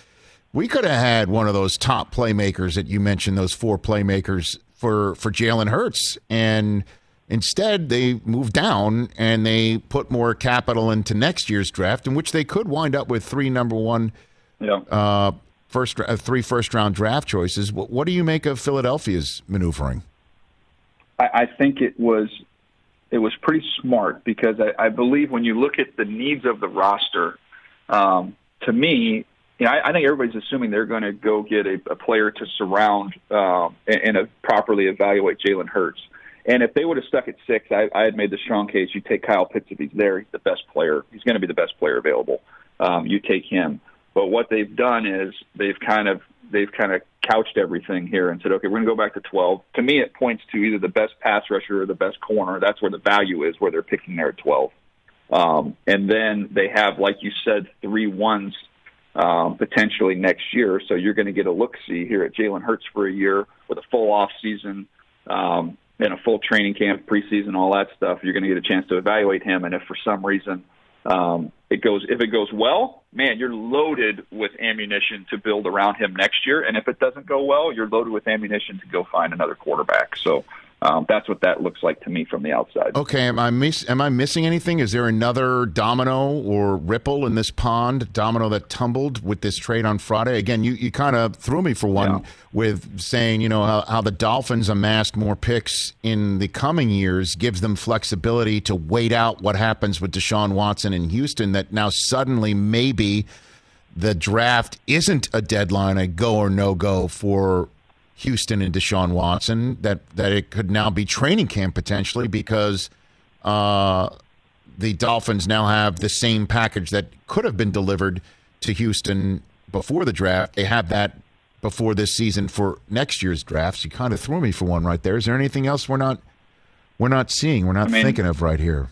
we 0.53 0.67
could 0.67 0.83
have 0.85 0.99
had 0.99 1.29
one 1.29 1.47
of 1.47 1.53
those 1.53 1.77
top 1.77 2.13
playmakers 2.13 2.75
that 2.75 2.87
you 2.87 2.99
mentioned, 2.99 3.37
those 3.37 3.53
four 3.53 3.77
playmakers 3.77 4.57
for 4.73 5.15
for 5.15 5.31
Jalen 5.31 5.69
Hurts, 5.69 6.17
and 6.29 6.83
instead 7.29 7.89
they 7.89 8.15
moved 8.25 8.53
down 8.53 9.09
and 9.17 9.45
they 9.45 9.77
put 9.77 10.11
more 10.11 10.33
capital 10.35 10.91
into 10.91 11.13
next 11.13 11.49
year's 11.49 11.71
draft, 11.71 12.07
in 12.07 12.13
which 12.15 12.31
they 12.33 12.43
could 12.43 12.67
wind 12.67 12.95
up 12.95 13.07
with 13.07 13.23
three 13.23 13.49
number 13.49 13.75
one, 13.75 14.11
Yeah. 14.59 14.79
uh, 14.91 15.31
first 15.67 15.99
uh, 15.99 16.15
three 16.15 16.41
first 16.41 16.73
round 16.73 16.95
draft 16.95 17.27
choices. 17.27 17.71
What, 17.71 17.89
what 17.89 18.05
do 18.05 18.13
you 18.13 18.23
make 18.23 18.45
of 18.45 18.59
Philadelphia's 18.59 19.41
maneuvering? 19.47 20.03
I, 21.19 21.29
I 21.33 21.45
think 21.45 21.81
it 21.81 21.99
was 21.99 22.29
it 23.11 23.19
was 23.19 23.33
pretty 23.41 23.65
smart 23.81 24.23
because 24.23 24.59
I, 24.59 24.85
I 24.85 24.89
believe 24.89 25.31
when 25.31 25.43
you 25.43 25.59
look 25.59 25.79
at 25.79 25.95
the 25.95 26.05
needs 26.05 26.45
of 26.45 26.59
the 26.59 26.67
roster, 26.67 27.37
um, 27.87 28.35
to 28.61 28.73
me, 28.73 29.25
you 29.59 29.65
know, 29.65 29.71
I, 29.71 29.89
I 29.89 29.91
think 29.93 30.05
everybody's 30.05 30.35
assuming 30.43 30.71
they're 30.71 30.85
going 30.85 31.03
to 31.03 31.13
go 31.13 31.43
get 31.43 31.65
a, 31.65 31.79
a 31.89 31.95
player 31.95 32.31
to 32.31 32.45
surround 32.57 33.13
um, 33.31 33.75
and, 33.87 34.01
and 34.03 34.17
uh 34.17 34.25
properly 34.43 34.87
evaluate 34.87 35.37
Jalen 35.39 35.69
Hurts. 35.69 36.01
And 36.45 36.61
if 36.61 36.73
they 36.73 36.85
would 36.85 36.97
have 36.97 37.05
stuck 37.05 37.27
at 37.27 37.35
six, 37.47 37.67
I, 37.71 37.89
I 37.93 38.03
had 38.03 38.15
made 38.15 38.31
the 38.31 38.37
strong 38.37 38.67
case. 38.67 38.89
You 38.93 39.01
take 39.01 39.23
Kyle 39.23 39.45
Pitts 39.45 39.65
if 39.69 39.79
he's 39.79 39.89
there; 39.93 40.19
he's 40.19 40.27
the 40.31 40.39
best 40.39 40.67
player. 40.71 41.03
He's 41.11 41.23
going 41.23 41.33
to 41.33 41.39
be 41.39 41.47
the 41.47 41.55
best 41.55 41.77
player 41.79 41.97
available. 41.97 42.41
Um, 42.79 43.07
you 43.07 43.19
take 43.19 43.45
him. 43.45 43.81
But 44.15 44.27
what 44.27 44.49
they've 44.49 44.75
done 44.75 45.05
is 45.05 45.35
they've 45.55 45.79
kind 45.79 46.07
of 46.07 46.21
they've 46.51 46.71
kind 46.71 46.93
of 46.93 47.01
couched 47.21 47.57
everything 47.57 48.07
here 48.07 48.29
and 48.29 48.41
said, 48.41 48.51
okay, 48.53 48.67
we're 48.67 48.79
going 48.79 48.85
to 48.85 48.91
go 48.91 48.95
back 48.95 49.13
to 49.15 49.21
12. 49.21 49.61
To 49.75 49.81
me, 49.81 49.99
it 49.99 50.13
points 50.13 50.43
to 50.51 50.57
either 50.57 50.79
the 50.79 50.87
best 50.87 51.13
pass 51.19 51.43
rusher 51.49 51.81
or 51.81 51.85
the 51.85 51.95
best 51.95 52.19
corner. 52.21 52.59
That's 52.59 52.81
where 52.81 52.91
the 52.91 52.99
value 52.99 53.43
is, 53.43 53.55
where 53.59 53.71
they're 53.71 53.83
picking 53.83 54.15
there 54.15 54.29
at 54.29 54.37
12. 54.37 54.71
Um, 55.31 55.77
and 55.87 56.09
then 56.09 56.49
they 56.51 56.69
have, 56.73 56.99
like 56.99 57.17
you 57.21 57.31
said, 57.43 57.67
three 57.81 58.07
ones 58.07 58.55
um, 59.15 59.57
potentially 59.57 60.15
next 60.15 60.53
year. 60.53 60.79
So 60.87 60.93
you're 60.93 61.15
going 61.15 61.25
to 61.25 61.33
get 61.33 61.47
a 61.47 61.51
look 61.51 61.75
see 61.87 62.05
here 62.05 62.23
at 62.23 62.35
Jalen 62.35 62.61
Hurts 62.61 62.85
for 62.93 63.07
a 63.07 63.11
year 63.11 63.47
with 63.67 63.79
a 63.79 63.83
full 63.89 64.11
off 64.11 64.29
season 64.41 64.87
um, 65.27 65.77
and 65.99 66.13
a 66.13 66.17
full 66.23 66.39
training 66.39 66.75
camp, 66.75 67.07
preseason, 67.07 67.55
all 67.55 67.73
that 67.73 67.87
stuff. 67.97 68.19
You're 68.21 68.33
going 68.33 68.43
to 68.43 68.49
get 68.49 68.57
a 68.57 68.61
chance 68.61 68.87
to 68.89 68.97
evaluate 68.97 69.43
him. 69.43 69.63
And 69.63 69.73
if 69.73 69.81
for 69.87 69.97
some 70.03 70.23
reason 70.25 70.63
um, 71.05 71.51
it 71.69 71.81
goes, 71.81 72.05
if 72.07 72.21
it 72.21 72.27
goes 72.27 72.51
well, 72.53 73.03
man, 73.11 73.39
you're 73.39 73.53
loaded 73.53 74.25
with 74.31 74.51
ammunition 74.59 75.25
to 75.31 75.37
build 75.37 75.65
around 75.65 75.95
him 75.95 76.15
next 76.15 76.45
year. 76.45 76.61
And 76.61 76.77
if 76.77 76.87
it 76.87 76.99
doesn't 76.99 77.25
go 77.25 77.43
well, 77.43 77.73
you're 77.73 77.87
loaded 77.87 78.13
with 78.13 78.27
ammunition 78.27 78.79
to 78.79 78.87
go 78.87 79.03
find 79.03 79.33
another 79.33 79.55
quarterback. 79.55 80.15
So 80.15 80.45
um, 80.85 81.05
that's 81.09 81.27
what 81.27 81.41
that 81.41 81.63
looks 81.63 81.81
like 81.81 81.99
to 82.01 82.09
me 82.09 82.25
from 82.25 82.43
the 82.43 82.51
outside. 82.51 82.95
Okay, 82.95 83.21
am 83.21 83.39
I 83.39 83.49
miss 83.49 83.89
am 83.89 83.99
I 84.01 84.09
missing 84.09 84.45
anything? 84.45 84.79
Is 84.79 84.91
there 84.91 85.07
another 85.07 85.65
domino 85.65 86.29
or 86.31 86.77
ripple 86.77 87.25
in 87.25 87.33
this 87.35 87.49
pond? 87.49 88.13
Domino 88.13 88.49
that 88.49 88.69
tumbled 88.69 89.23
with 89.23 89.41
this 89.41 89.57
trade 89.57 89.85
on 89.85 89.97
Friday. 89.97 90.37
Again, 90.37 90.63
you, 90.63 90.73
you 90.73 90.91
kind 90.91 91.15
of 91.15 91.35
threw 91.35 91.61
me 91.61 91.73
for 91.73 91.87
one 91.87 92.11
Yeah. 92.11 92.19
with 92.53 92.99
saying 92.99 93.41
you 93.41 93.49
know 93.49 93.63
how, 93.63 93.81
how 93.81 94.01
the 94.01 94.11
Dolphins 94.11 94.69
amassed 94.69 95.15
more 95.15 95.35
picks 95.35 95.93
in 96.03 96.37
the 96.37 96.47
coming 96.47 96.89
years 96.89 97.35
gives 97.35 97.61
them 97.61 97.75
flexibility 97.75 98.61
to 98.61 98.75
wait 98.75 99.11
out 99.11 99.41
what 99.41 99.55
happens 99.55 99.99
with 99.99 100.11
Deshaun 100.11 100.51
Watson 100.53 100.93
in 100.93 101.09
Houston. 101.09 101.51
That 101.53 101.73
now 101.73 101.89
suddenly 101.89 102.53
maybe 102.53 103.25
the 103.95 104.13
draft 104.13 104.77
isn't 104.87 105.29
a 105.33 105.41
deadline, 105.41 105.97
a 105.97 106.05
go 106.05 106.35
or 106.35 106.49
no 106.49 106.75
go 106.75 107.07
for 107.07 107.69
Houston 108.15 108.61
and 108.61 108.73
Deshaun 108.73 109.11
Watson. 109.11 109.77
That 109.81 110.07
that 110.15 110.31
it 110.31 110.49
could 110.49 110.71
now 110.71 110.89
be 110.89 111.05
training 111.05 111.47
camp 111.47 111.75
potentially 111.75 112.27
because 112.27 112.89
uh, 113.43 114.09
the 114.77 114.93
Dolphins 114.93 115.47
now 115.47 115.67
have 115.67 115.99
the 115.99 116.09
same 116.09 116.47
package 116.47 116.89
that 116.91 117.07
could 117.27 117.45
have 117.45 117.57
been 117.57 117.71
delivered 117.71 118.21
to 118.61 118.73
Houston 118.73 119.43
before 119.71 120.05
the 120.05 120.13
draft. 120.13 120.55
They 120.55 120.65
have 120.65 120.89
that 120.89 121.17
before 121.61 121.95
this 121.95 122.13
season 122.13 122.47
for 122.47 122.79
next 122.89 123.21
year's 123.23 123.43
drafts. 123.43 123.83
You 123.83 123.89
kind 123.91 124.13
of 124.13 124.19
threw 124.19 124.39
me 124.39 124.51
for 124.51 124.65
one 124.65 124.85
right 124.85 125.01
there. 125.01 125.17
Is 125.17 125.25
there 125.25 125.35
anything 125.35 125.67
else 125.67 125.89
we're 125.89 125.97
not 125.97 126.19
we're 126.97 127.09
not 127.09 127.29
seeing? 127.31 127.65
We're 127.67 127.73
not 127.73 127.87
I 127.89 127.91
mean- 127.91 128.03
thinking 128.03 128.25
of 128.25 128.41
right 128.41 128.59
here. 128.59 128.89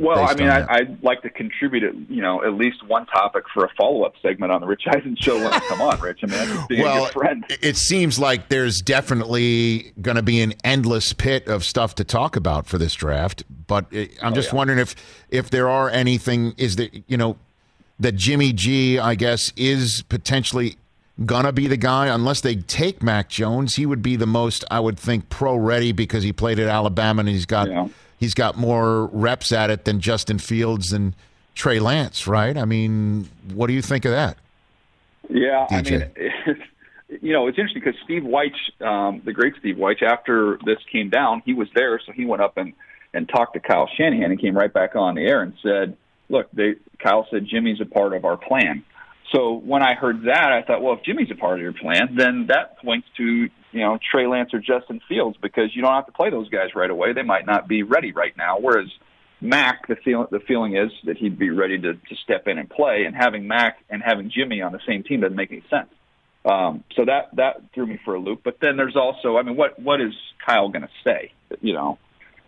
Well, 0.00 0.28
I 0.28 0.34
mean, 0.34 0.48
I, 0.48 0.66
I'd 0.68 1.02
like 1.02 1.22
to 1.22 1.30
contribute, 1.30 1.94
you 2.08 2.22
know, 2.22 2.42
at 2.42 2.54
least 2.54 2.86
one 2.86 3.06
topic 3.06 3.44
for 3.52 3.64
a 3.64 3.68
follow-up 3.76 4.14
segment 4.22 4.52
on 4.52 4.60
the 4.60 4.66
Rich 4.66 4.84
Eisen 4.86 5.16
show 5.16 5.36
when 5.36 5.52
I 5.52 5.58
come 5.60 5.80
on, 5.80 6.00
Rich. 6.00 6.20
I 6.22 6.26
mean, 6.26 6.36
that's 6.36 6.50
just 6.50 6.68
being 6.68 6.80
a 6.80 6.84
well, 6.84 7.04
good 7.04 7.12
friend. 7.12 7.44
it 7.62 7.76
seems 7.76 8.18
like 8.18 8.48
there's 8.48 8.80
definitely 8.80 9.92
going 10.00 10.16
to 10.16 10.22
be 10.22 10.40
an 10.40 10.54
endless 10.64 11.12
pit 11.12 11.46
of 11.48 11.64
stuff 11.64 11.94
to 11.96 12.04
talk 12.04 12.36
about 12.36 12.66
for 12.66 12.78
this 12.78 12.94
draft. 12.94 13.44
But 13.66 13.86
it, 13.90 14.12
I'm 14.22 14.32
oh, 14.32 14.36
just 14.36 14.50
yeah. 14.50 14.56
wondering 14.56 14.78
if 14.78 14.94
if 15.28 15.50
there 15.50 15.68
are 15.68 15.88
anything 15.88 16.54
is 16.56 16.76
that 16.76 16.90
you 17.08 17.16
know 17.16 17.36
that 17.98 18.12
Jimmy 18.12 18.52
G, 18.52 18.98
I 18.98 19.14
guess, 19.14 19.52
is 19.56 20.02
potentially 20.08 20.76
gonna 21.24 21.52
be 21.52 21.68
the 21.68 21.76
guy 21.76 22.08
unless 22.08 22.40
they 22.40 22.56
take 22.56 23.02
Mac 23.02 23.28
Jones. 23.28 23.76
He 23.76 23.86
would 23.86 24.02
be 24.02 24.16
the 24.16 24.26
most, 24.26 24.64
I 24.70 24.80
would 24.80 24.98
think, 24.98 25.28
pro 25.28 25.56
ready 25.56 25.92
because 25.92 26.24
he 26.24 26.32
played 26.32 26.58
at 26.58 26.68
Alabama 26.68 27.20
and 27.20 27.28
he's 27.28 27.46
got 27.46 27.68
Yeah. 27.68 27.88
He's 28.18 28.34
got 28.34 28.56
more 28.56 29.06
reps 29.06 29.52
at 29.52 29.70
it 29.70 29.84
than 29.84 30.00
Justin 30.00 30.38
Fields 30.38 30.92
and 30.92 31.14
Trey 31.54 31.78
Lance, 31.78 32.26
right? 32.26 32.56
I 32.56 32.64
mean, 32.64 33.28
what 33.52 33.68
do 33.68 33.72
you 33.72 33.82
think 33.82 34.04
of 34.04 34.12
that? 34.12 34.36
Yeah, 35.28 35.66
I 35.70 35.82
mean, 35.82 36.10
it's, 36.16 36.60
you 37.22 37.32
know, 37.32 37.46
it's 37.46 37.58
interesting 37.58 37.82
because 37.84 38.00
Steve 38.04 38.22
Wyche, 38.22 38.86
um, 38.86 39.22
the 39.24 39.32
great 39.32 39.54
Steve 39.58 39.76
Wyche, 39.76 40.02
after 40.02 40.58
this 40.64 40.78
came 40.90 41.10
down, 41.10 41.42
he 41.44 41.54
was 41.54 41.68
there, 41.74 42.00
so 42.04 42.12
he 42.12 42.24
went 42.24 42.42
up 42.42 42.56
and 42.56 42.72
and 43.12 43.28
talked 43.28 43.54
to 43.54 43.60
Kyle 43.60 43.88
Shanahan 43.96 44.32
and 44.32 44.40
came 44.40 44.56
right 44.56 44.72
back 44.72 44.96
on 44.96 45.14
the 45.14 45.22
air 45.22 45.40
and 45.40 45.54
said, 45.62 45.96
"Look, 46.28 46.50
they, 46.52 46.74
Kyle 46.98 47.26
said 47.30 47.46
Jimmy's 47.46 47.80
a 47.80 47.84
part 47.84 48.12
of 48.12 48.24
our 48.24 48.36
plan." 48.36 48.84
So 49.32 49.54
when 49.54 49.82
I 49.82 49.94
heard 49.94 50.24
that, 50.24 50.52
I 50.52 50.62
thought, 50.62 50.82
well, 50.82 50.94
if 50.94 51.02
Jimmy's 51.02 51.30
a 51.30 51.34
part 51.34 51.58
of 51.58 51.62
your 51.62 51.72
plan, 51.72 52.14
then 52.16 52.46
that 52.48 52.78
points 52.78 53.08
to 53.16 53.48
you 53.74 53.80
know 53.80 53.98
Trey 54.10 54.26
Lance 54.26 54.54
or 54.54 54.60
Justin 54.60 55.00
Fields 55.08 55.36
because 55.42 55.74
you 55.74 55.82
don't 55.82 55.92
have 55.92 56.06
to 56.06 56.12
play 56.12 56.30
those 56.30 56.48
guys 56.48 56.74
right 56.74 56.90
away. 56.90 57.12
They 57.12 57.22
might 57.22 57.44
not 57.46 57.68
be 57.68 57.82
ready 57.82 58.12
right 58.12 58.34
now. 58.36 58.58
Whereas 58.58 58.88
Mac, 59.40 59.86
the 59.88 59.96
feel 59.96 60.26
the 60.30 60.40
feeling 60.40 60.76
is 60.76 60.90
that 61.04 61.18
he'd 61.18 61.38
be 61.38 61.50
ready 61.50 61.78
to, 61.78 61.94
to 61.94 62.16
step 62.22 62.48
in 62.48 62.56
and 62.58 62.70
play, 62.70 63.04
and 63.04 63.14
having 63.14 63.46
Mac 63.46 63.78
and 63.90 64.02
having 64.02 64.30
Jimmy 64.30 64.62
on 64.62 64.72
the 64.72 64.80
same 64.86 65.02
team 65.02 65.20
doesn't 65.20 65.36
make 65.36 65.52
any 65.52 65.64
sense. 65.68 65.88
Um, 66.44 66.84
so 66.94 67.04
that 67.04 67.34
that 67.36 67.62
threw 67.74 67.86
me 67.86 67.98
for 68.04 68.14
a 68.14 68.20
loop. 68.20 68.42
But 68.44 68.58
then 68.60 68.76
there's 68.76 68.96
also, 68.96 69.36
I 69.36 69.42
mean, 69.42 69.56
what 69.56 69.78
what 69.78 70.00
is 70.00 70.12
Kyle 70.44 70.68
going 70.68 70.82
to 70.82 70.90
say? 71.02 71.32
You 71.60 71.72
know, 71.72 71.98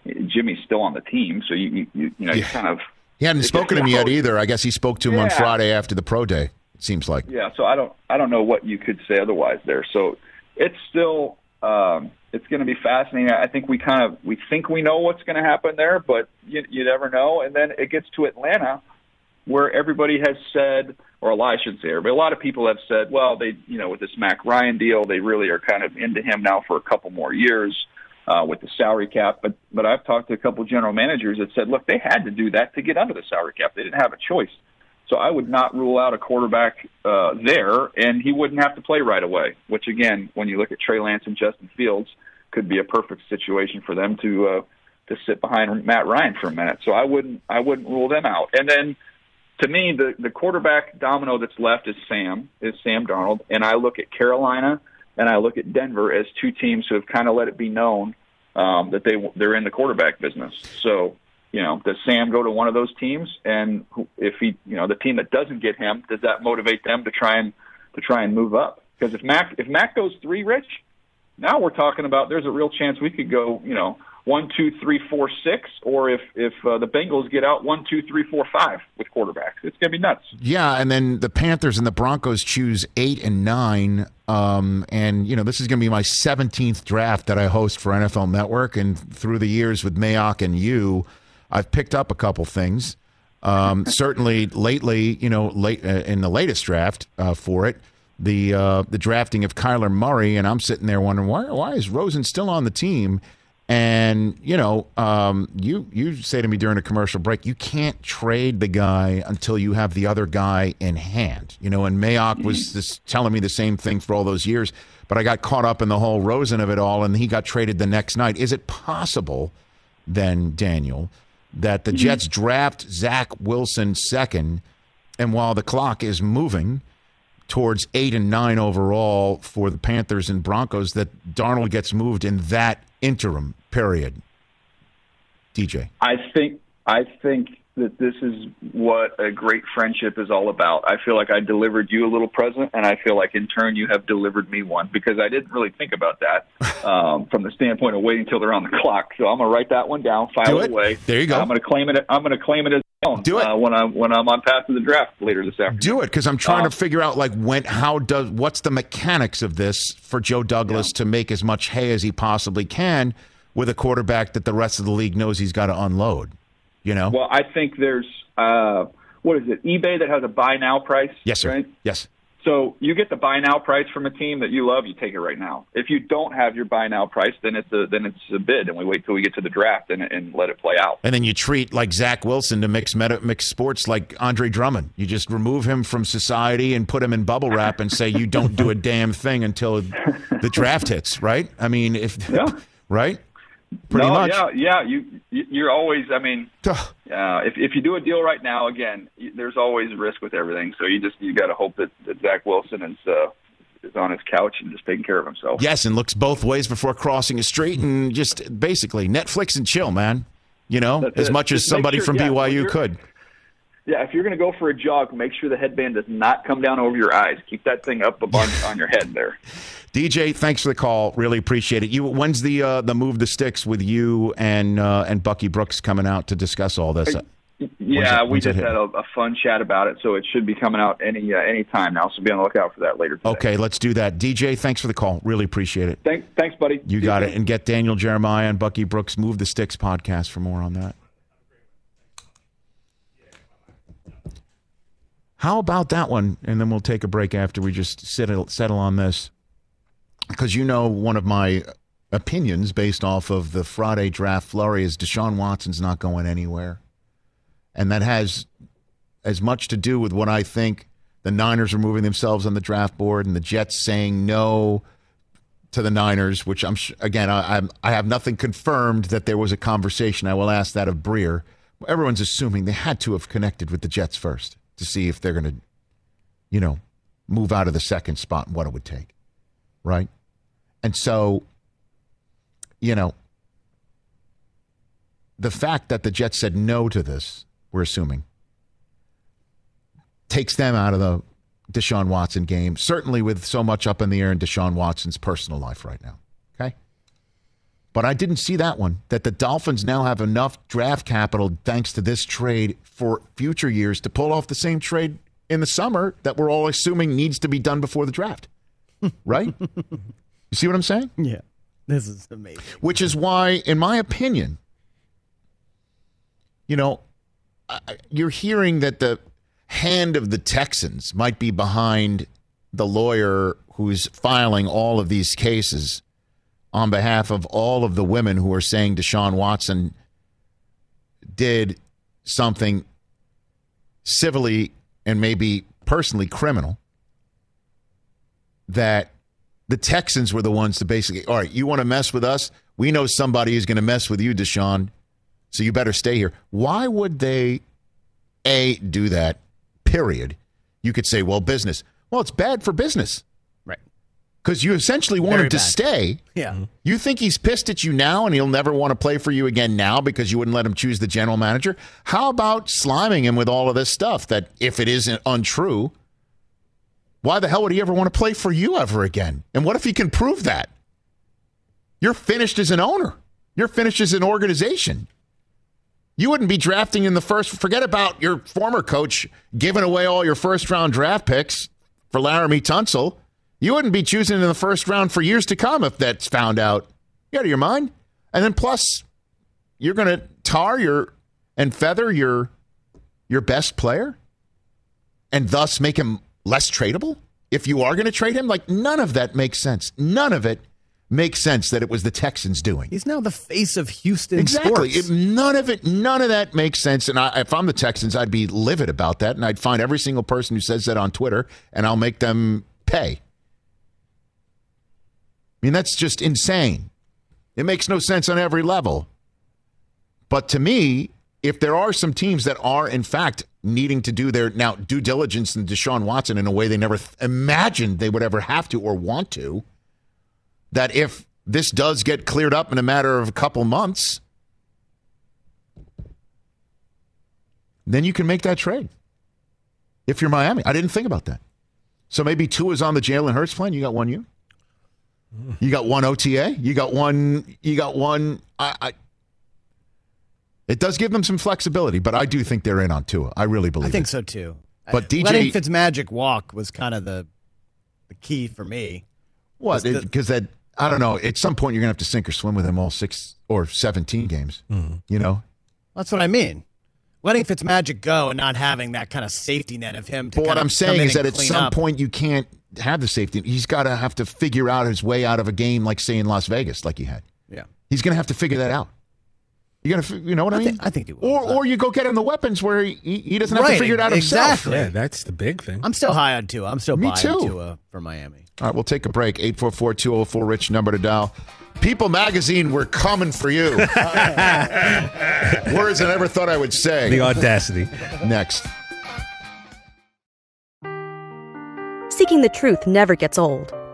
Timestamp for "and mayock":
111.85-112.43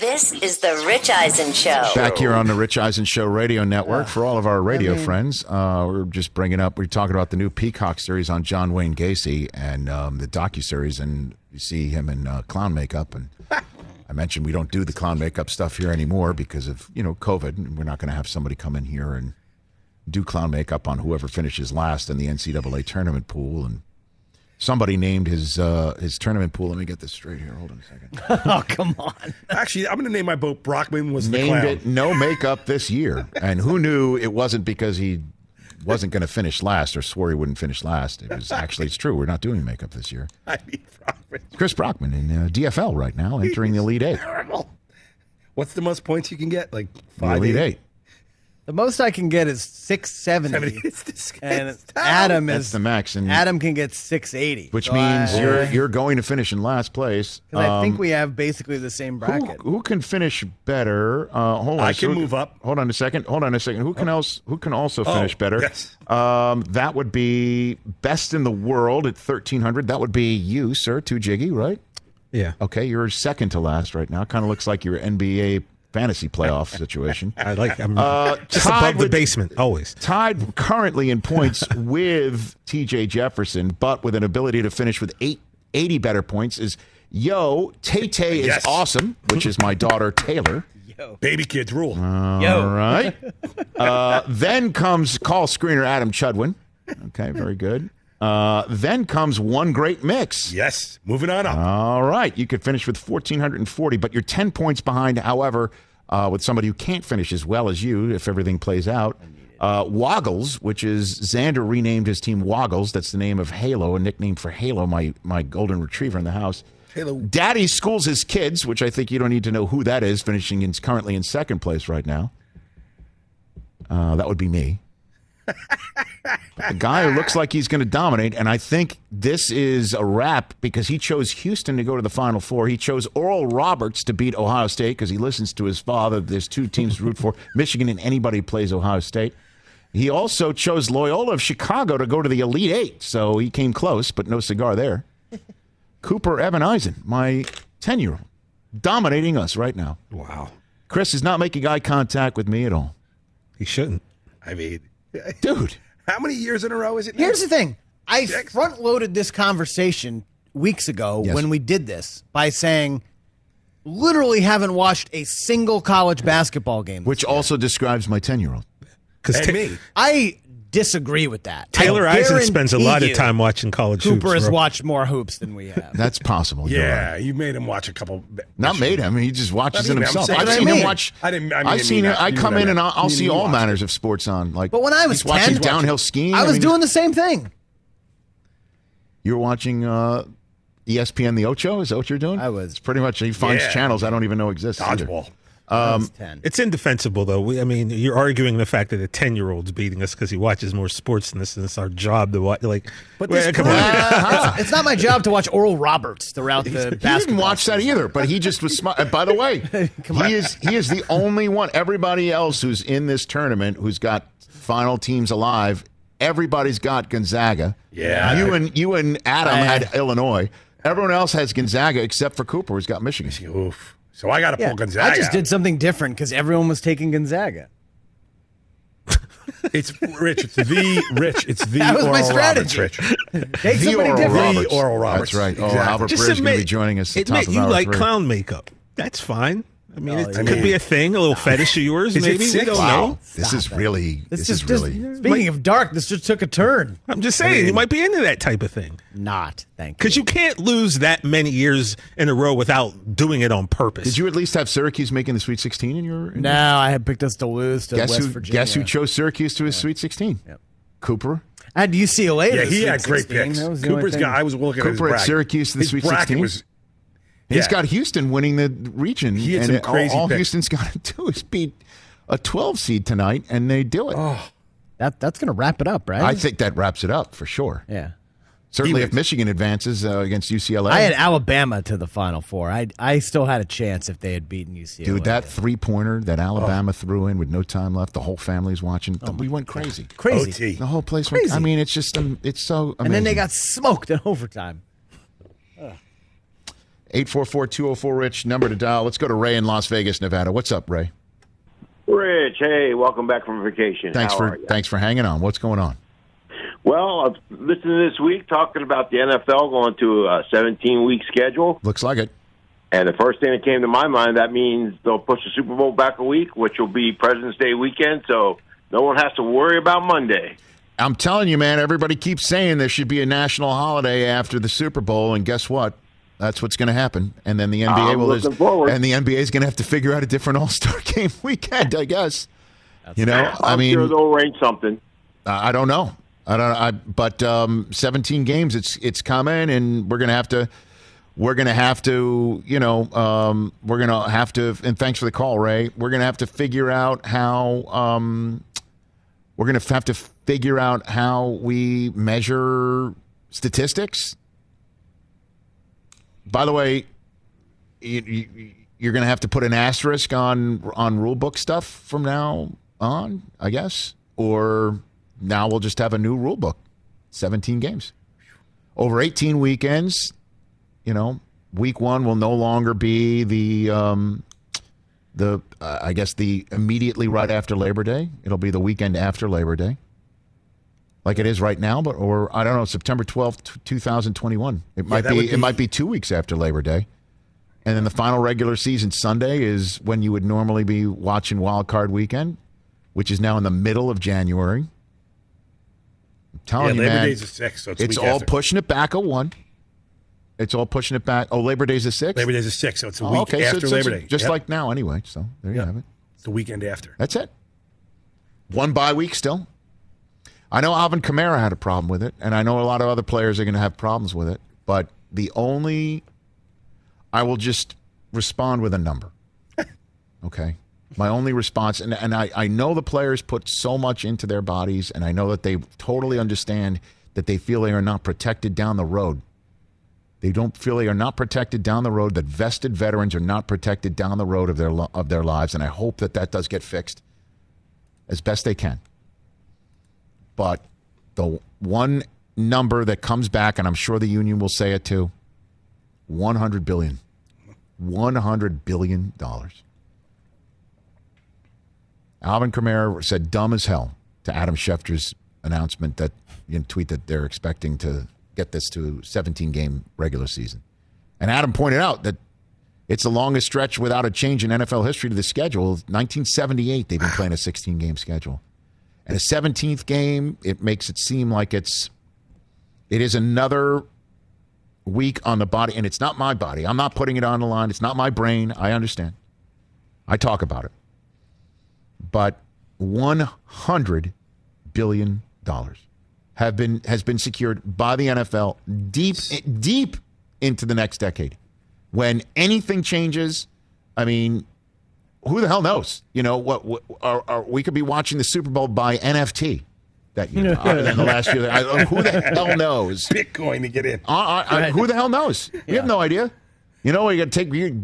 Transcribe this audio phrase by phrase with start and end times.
[0.00, 1.82] This is the Rich Eisen Show.
[1.94, 5.44] Back here on the Rich Eisen Show radio network for all of our radio friends.
[5.44, 8.94] Uh, we're just bringing up, we're talking about the new Peacock series on John Wayne
[8.94, 13.14] Gacy and um, the docu-series, and you see him in uh, clown makeup.
[13.14, 17.02] And I mentioned we don't do the clown makeup stuff here anymore because of, you
[17.02, 17.58] know, COVID.
[17.58, 19.34] And we're not going to have somebody come in here and
[20.08, 23.64] do clown makeup on whoever finishes last in the NCAA tournament pool.
[23.66, 23.82] And
[24.60, 26.68] somebody named his uh, his tournament pool.
[26.68, 27.54] Let me get this straight here.
[27.54, 28.40] Hold on a second.
[28.52, 29.34] Oh come on!
[29.50, 31.66] Actually, I'm going to name my boat Brockman was the named clown.
[31.66, 33.26] it no makeup this year.
[33.42, 35.20] And who knew it wasn't because he
[35.84, 38.22] wasn't going to finish last or swore he wouldn't finish last.
[38.22, 39.16] It was actually, it's true.
[39.16, 40.28] We're not doing makeup this year.
[40.46, 41.40] I mean, Brockman.
[41.56, 44.18] Chris Brockman in uh, DFL right now, entering the Elite Eight.
[44.18, 44.68] Terrible.
[45.54, 46.70] What's the most points you can get?
[46.72, 47.78] Like The five, Elite Eight.
[48.70, 50.80] The most I can get is six seventy, Seventy.
[50.84, 53.16] It's this- and Adam That's is the max.
[53.16, 56.92] And, Adam can get six eighty, which means you're you're going to finish in last
[56.92, 57.40] place.
[57.52, 59.60] I think Um, we have basically the same who, bracket.
[59.62, 61.28] who can finish better?
[61.34, 61.86] Uh, hold on.
[61.88, 62.58] I So can who- move up.
[62.62, 63.26] Hold on a second.
[63.26, 63.80] Hold on a second.
[63.82, 64.40] Who can else?
[64.46, 65.58] Who can also finish better?
[65.60, 65.96] yes.
[66.06, 69.88] Um, that would be best in the world at thirteen hundred.
[69.88, 71.00] That would be you, sir.
[71.00, 71.80] Two Jiggy, right?
[72.30, 72.52] Yeah.
[72.60, 74.22] Okay, you're second to last right now.
[74.24, 77.32] Kind of looks like your NBA fantasy playoff situation.
[77.36, 77.78] I like.
[77.80, 79.94] I'm Uh, just tied above the basement always.
[79.94, 85.40] Tied currently in points with TJ Jefferson, but with an ability to finish with eight,
[85.74, 86.76] 80 better points is
[87.10, 87.72] Yo.
[87.82, 88.64] Tay Tay is Yes.
[88.66, 90.64] awesome, which is my daughter Taylor.
[91.20, 91.94] Baby kids rule.
[91.94, 93.16] All right.
[93.76, 96.54] Uh, then comes call screener Adam Chudwin.
[97.06, 97.88] Okay, very good.
[98.20, 100.52] Uh, then comes one great mix.
[100.52, 100.98] yes.
[101.04, 101.56] Moving on up.
[101.56, 102.36] All right.
[102.36, 105.70] You could finish with 1,440, but you're 10 points behind, however,
[106.10, 109.18] uh, with somebody who can't finish as well as you if everything plays out.
[109.58, 112.92] Uh, Woggles, which is Xander renamed his team Woggles.
[112.92, 116.30] That's the name of Halo, a nickname for Halo, my my golden retriever in the
[116.30, 116.64] house.
[116.94, 117.16] Halo.
[117.20, 120.22] Daddy schools his kids, which I think you don't need to know who that is.
[120.22, 122.32] Finishing in currently in second place right now.
[123.90, 124.80] Uh, that would be me.
[126.58, 130.04] A guy who looks like he's going to dominate, and I think this is a
[130.04, 132.68] wrap because he chose Houston to go to the Final Four.
[132.68, 136.20] He chose Oral Roberts to beat Ohio State because he listens to his father.
[136.20, 139.34] There's two teams to root for: Michigan and anybody plays Ohio State.
[139.92, 143.72] He also chose Loyola of Chicago to go to the Elite Eight, so he came
[143.72, 145.04] close, but no cigar there.
[146.02, 147.44] Cooper Evan Eisen, my
[147.80, 148.20] ten-year-old,
[148.78, 149.98] dominating us right now.
[150.12, 150.50] Wow.
[150.88, 152.96] Chris is not making eye contact with me at all.
[153.58, 154.02] He shouldn't.
[154.44, 154.80] I mean,
[155.40, 157.16] dude, how many years in a row is it?
[157.16, 157.24] now?
[157.24, 157.76] Here's the thing.
[158.08, 161.34] I front loaded this conversation weeks ago Yes.
[161.34, 163.02] when we did this by saying
[163.84, 167.04] literally haven't watched a single college basketball game.
[167.04, 168.64] Which also describes my ten-year-old.
[169.22, 170.39] Because And me, I
[170.70, 171.72] disagree with that.
[171.72, 174.52] Taylor I Eisen spends a lot of time watching college you Cooper hoops, has bro.
[174.54, 175.90] watched more hoops than we have.
[175.94, 176.70] That's possible.
[176.70, 177.22] You're Yeah, right.
[177.22, 178.24] you made him watch a couple.
[178.58, 179.16] Not made him.
[179.16, 180.26] He just watches I mean, it I'm himself.
[180.26, 181.14] saying- I've That's seen what I him watch.
[181.22, 182.08] I didn't- I mean, I've I seen mean it.
[182.14, 182.20] that.
[182.20, 182.80] I You come in I and.
[182.80, 184.52] I'll, I'll You see mean all watch manners of sports on.
[184.52, 186.34] Like, But when I was he's watching 10, downhill skiing.
[186.34, 187.50] I was mean, doing the same thing.
[189.22, 190.24] You're watching uh,
[190.86, 191.80] ESPN The Ocho.
[191.80, 192.40] Is that what you're doing?
[192.40, 192.70] I was.
[192.70, 193.18] It's pretty much.
[193.18, 193.70] He finds Yeah.
[193.72, 194.80] channels I don't even know exist.
[194.80, 195.06] either.
[195.06, 195.28] Dodgeball.
[195.70, 196.10] Um,
[196.42, 197.40] It's indefensible, though.
[197.40, 200.30] We, I mean, you're arguing the fact that a ten year old's beating us because
[200.30, 202.62] he watches more sports than us, and it's our job to watch.
[202.62, 203.74] Like, But well, come on.
[204.54, 207.38] it's, it's not my job to watch Oral Roberts throughout the He didn't basketball.
[207.40, 209.10] watch that either, but he just was smart.
[209.10, 209.60] By the way,
[210.26, 211.70] he is he is the only one.
[211.72, 215.84] Everybody else who's in this tournament who's got final teams alive,
[216.20, 217.76] everybody's got Gonzaga.
[217.92, 218.36] Yeah.
[218.38, 220.50] you and you and Adam I- had Illinois.
[220.82, 223.32] Everyone else has Gonzaga except for Cooper, who's got Michigan.
[223.54, 223.96] Oof.
[224.12, 225.12] So I got to Yeah, pull Gonzaga.
[225.12, 227.68] I just did something different because everyone was taking Gonzaga.
[229.72, 230.44] It's Rich.
[230.44, 231.46] It's the Rich.
[231.48, 232.78] It's the That was my Oral strategy.
[232.80, 233.16] Roberts, Rich.
[233.60, 234.34] Take The somebody Oral different.
[234.56, 234.68] Roberts.
[234.70, 235.32] The Oral Roberts.
[235.32, 235.58] That's right.
[235.60, 235.92] Oh, Exactly.
[235.92, 237.70] Albert Just Breer's going to be joining us at the Admit top of you hour
[237.70, 237.96] like three.
[237.96, 238.70] clown makeup.
[238.94, 239.64] That's fine.
[239.96, 240.42] I mean, Oh, it yeah.
[240.44, 242.44] could be a thing, a little fetish of yours, Is maybe.
[242.50, 243.18] We don't Wow, know.
[243.34, 245.14] this is really This, this is just- really.
[245.16, 246.98] speaking of dark, this just took a turn.
[247.08, 249.00] I'm just saying, you might be into that type of thing.
[249.14, 249.94] Not, thank you.
[249.98, 254.04] Because you can't lose that many years in a row without doing it on purpose.
[254.04, 256.32] Did you at least have Syracuse making the Sweet 16 in your?
[256.32, 258.28] in No, I had picked us to lose to Guess West who?
[258.28, 258.60] Virginia.
[258.60, 260.38] Guess who chose Syracuse to his Sweet 16?
[261.00, 261.42] Cooper.
[261.74, 262.50] I had UCLA.
[262.50, 263.36] to Yeah, he had great 16.
[263.46, 263.58] picks.
[263.60, 264.38] That was the only Cooper's guy.
[264.38, 265.26] I was looking at his Cooper at bracket.
[265.26, 266.40] Syracuse to the his Sweet bracket 16.
[266.40, 266.64] Was,
[267.50, 267.70] He's Yeah.
[267.70, 269.36] got Houston winning the region.
[269.36, 270.28] He had and some it- all- all.
[270.28, 271.74] Houston's got to do is beat
[272.28, 274.14] a 12 seed tonight, and they do it.
[274.16, 274.40] Oh.
[274.98, 276.20] That that's gonna wrap it up, right?
[276.22, 277.84] I think that wraps it up for sure.
[277.88, 278.10] Yeah.
[278.72, 282.70] Certainly, if Michigan advances uh, against UCLA, I had Alabama to the Final Four.
[282.70, 285.04] I I still had a chance if they had beaten UCLA.
[285.06, 286.42] dude, that three pointer that Oh.
[286.42, 289.18] Alabama threw in with no time left, the whole family's watching.
[289.38, 290.06] we went crazy.
[290.16, 290.50] crazy.
[290.50, 290.72] OT.
[290.76, 291.52] The whole place went Crazy.
[291.52, 291.62] went.
[291.62, 293.06] I mean, it's just um, it's so amazing.
[293.06, 294.82] And then they got smoked in overtime.
[297.14, 299.04] 844-204 Rich number to dial.
[299.04, 300.52] Let's go to Ray in Las Vegas, Nevada.
[300.52, 301.12] What's up, Ray?
[302.06, 304.12] Rich, hey, welcome back from vacation.
[304.12, 305.40] Thanks How for thanks for hanging on.
[305.40, 305.96] What's going on?
[306.82, 311.22] Well, uh, I've listened this week talking about the NFL going to a 17 week
[311.28, 311.78] schedule.
[311.82, 312.30] Looks like it.
[312.92, 315.76] And the first thing that came to my mind, that means they'll push the Super
[315.76, 318.58] Bowl back a week, which will be President's Day weekend, so
[318.90, 320.56] no one has to worry about Monday.
[320.98, 324.68] I'm telling you, man, everybody keeps saying there should be a national holiday after the
[324.68, 325.96] Super Bowl, and guess what?
[326.40, 327.34] That's what's going to happen.
[327.44, 328.88] And then the NBA I'm will is, forward.
[328.88, 331.30] and the NBA is going to have to figure out a different All Star game
[331.42, 332.48] weekend, I guess.
[333.14, 334.98] you know, I mean, sure they'll arrange something.
[335.44, 336.16] I I don't know.
[336.46, 336.72] I don't.
[336.72, 338.74] I but um, 17 games.
[338.74, 340.68] It's it's coming, and we're gonna have to.
[341.36, 342.62] We're gonna have to.
[342.66, 343.10] You know.
[343.12, 344.76] Um, we're gonna have to.
[344.82, 345.90] And thanks for the call, Ray.
[345.96, 347.84] We're gonna have to figure out how.
[347.84, 348.64] Um,
[349.56, 353.14] we're gonna have to figure out how we measure
[353.50, 354.36] statistics.
[356.50, 357.06] By the way,
[358.00, 362.22] you, you, you're gonna have to put an asterisk on on rule book stuff from
[362.22, 365.00] now on, I guess, or
[365.40, 366.76] now we'll just have a new rule book
[367.30, 368.12] 17 games.
[368.96, 370.32] Over 18 weekends
[371.04, 371.40] you know
[371.74, 374.42] week one will no longer be the um
[375.34, 378.28] the uh, i guess the immediately right after labor day.
[378.42, 379.96] It'll be the weekend after labor day
[381.24, 385.26] like it is right now but or i don't know september 12th 2021 it might
[385.28, 387.06] be, would it might be two weeks after labor day
[387.84, 391.86] and then the final regular season sunday is when you would normally be watching wild
[391.86, 392.56] card weekend
[393.12, 394.88] which is now in the middle of january
[396.52, 398.44] I'm telling Yeah, you, Labor man, Day's the sixth, so it's it's all after.
[398.46, 399.52] pushing it back a one.
[400.58, 401.46] It's all pushing it back.
[401.52, 402.36] Oh, Labor Day's the sixth.
[402.38, 404.26] Labor Day's the sixth, so it's a Oh, week okay, so after it's- Labor Day.
[404.26, 404.50] just Yep.
[404.50, 405.22] like now, anyway.
[405.24, 405.86] So there you Yep.
[405.86, 406.04] have it.
[406.34, 407.14] It's the weekend after.
[407.18, 407.50] That's it.
[408.72, 409.68] one bye week still.
[410.72, 413.08] I know Alvin Kamara had a problem with it, and I know a lot of
[413.08, 414.60] other players are going to have problems with it.
[414.86, 416.22] But the only,
[417.32, 417.96] I will just
[418.32, 419.30] respond with a number.
[420.42, 420.76] Okay.
[421.18, 424.62] My only response, and, and I, I know the players put so much into their
[424.62, 426.98] bodies, and I know that they totally understand
[427.34, 429.42] that they feel they are not protected down the road.
[430.40, 432.36] They don't feel they are not protected down the road.
[432.36, 435.82] That vested veterans are not protected down the road of their of their lives, and
[435.82, 437.22] I hope that that does get fixed
[438.28, 439.00] as best they can.
[440.60, 440.84] But
[441.36, 442.22] the one
[442.54, 445.30] number that comes back, and I'm sure the union will say it too,
[446.26, 447.18] 100 billion,
[447.96, 449.82] 100 billion dollars.
[452.42, 455.34] Alvin Kamara said dumb as hell to Adam Schefter's
[455.64, 456.32] announcement that
[456.68, 460.82] you know, tweet that they're expecting to get this to 17 game regular season.
[461.40, 462.36] And Adam pointed out that
[463.08, 465.92] it's the longest stretch without a change in NFL history to the schedule.
[465.92, 468.60] 1978, they've been playing a 16 game schedule.
[469.30, 472.10] A 17th game, it makes it seem like it's
[473.08, 474.04] it is another
[475.04, 476.86] week on the body, and it's not my body.
[476.86, 477.90] I'm not putting it on the line.
[477.90, 478.72] It's not my brain.
[478.76, 479.34] I understand.
[480.28, 480.92] I talk about it.
[482.30, 482.60] But
[482.98, 484.32] 100
[484.92, 485.98] billion dollars
[486.54, 488.76] have been has been secured by the NFL
[489.10, 489.36] deep
[489.80, 490.16] deep
[490.60, 491.56] into the next decade.
[492.10, 493.66] When anything changes,
[494.16, 494.66] I mean,
[495.46, 496.22] who the hell knows?
[496.32, 496.84] You know what?
[496.84, 499.82] what are, are, we could be watching the Super Bowl by NFT
[500.34, 500.76] that year.
[500.78, 503.26] other uh, than the last year, I, uh, who the hell knows?
[503.28, 504.20] Bitcoin to get in.
[504.28, 505.70] Uh, I, who the hell knows?
[505.86, 506.50] We have no idea.
[507.02, 508.02] You know, you got to take you,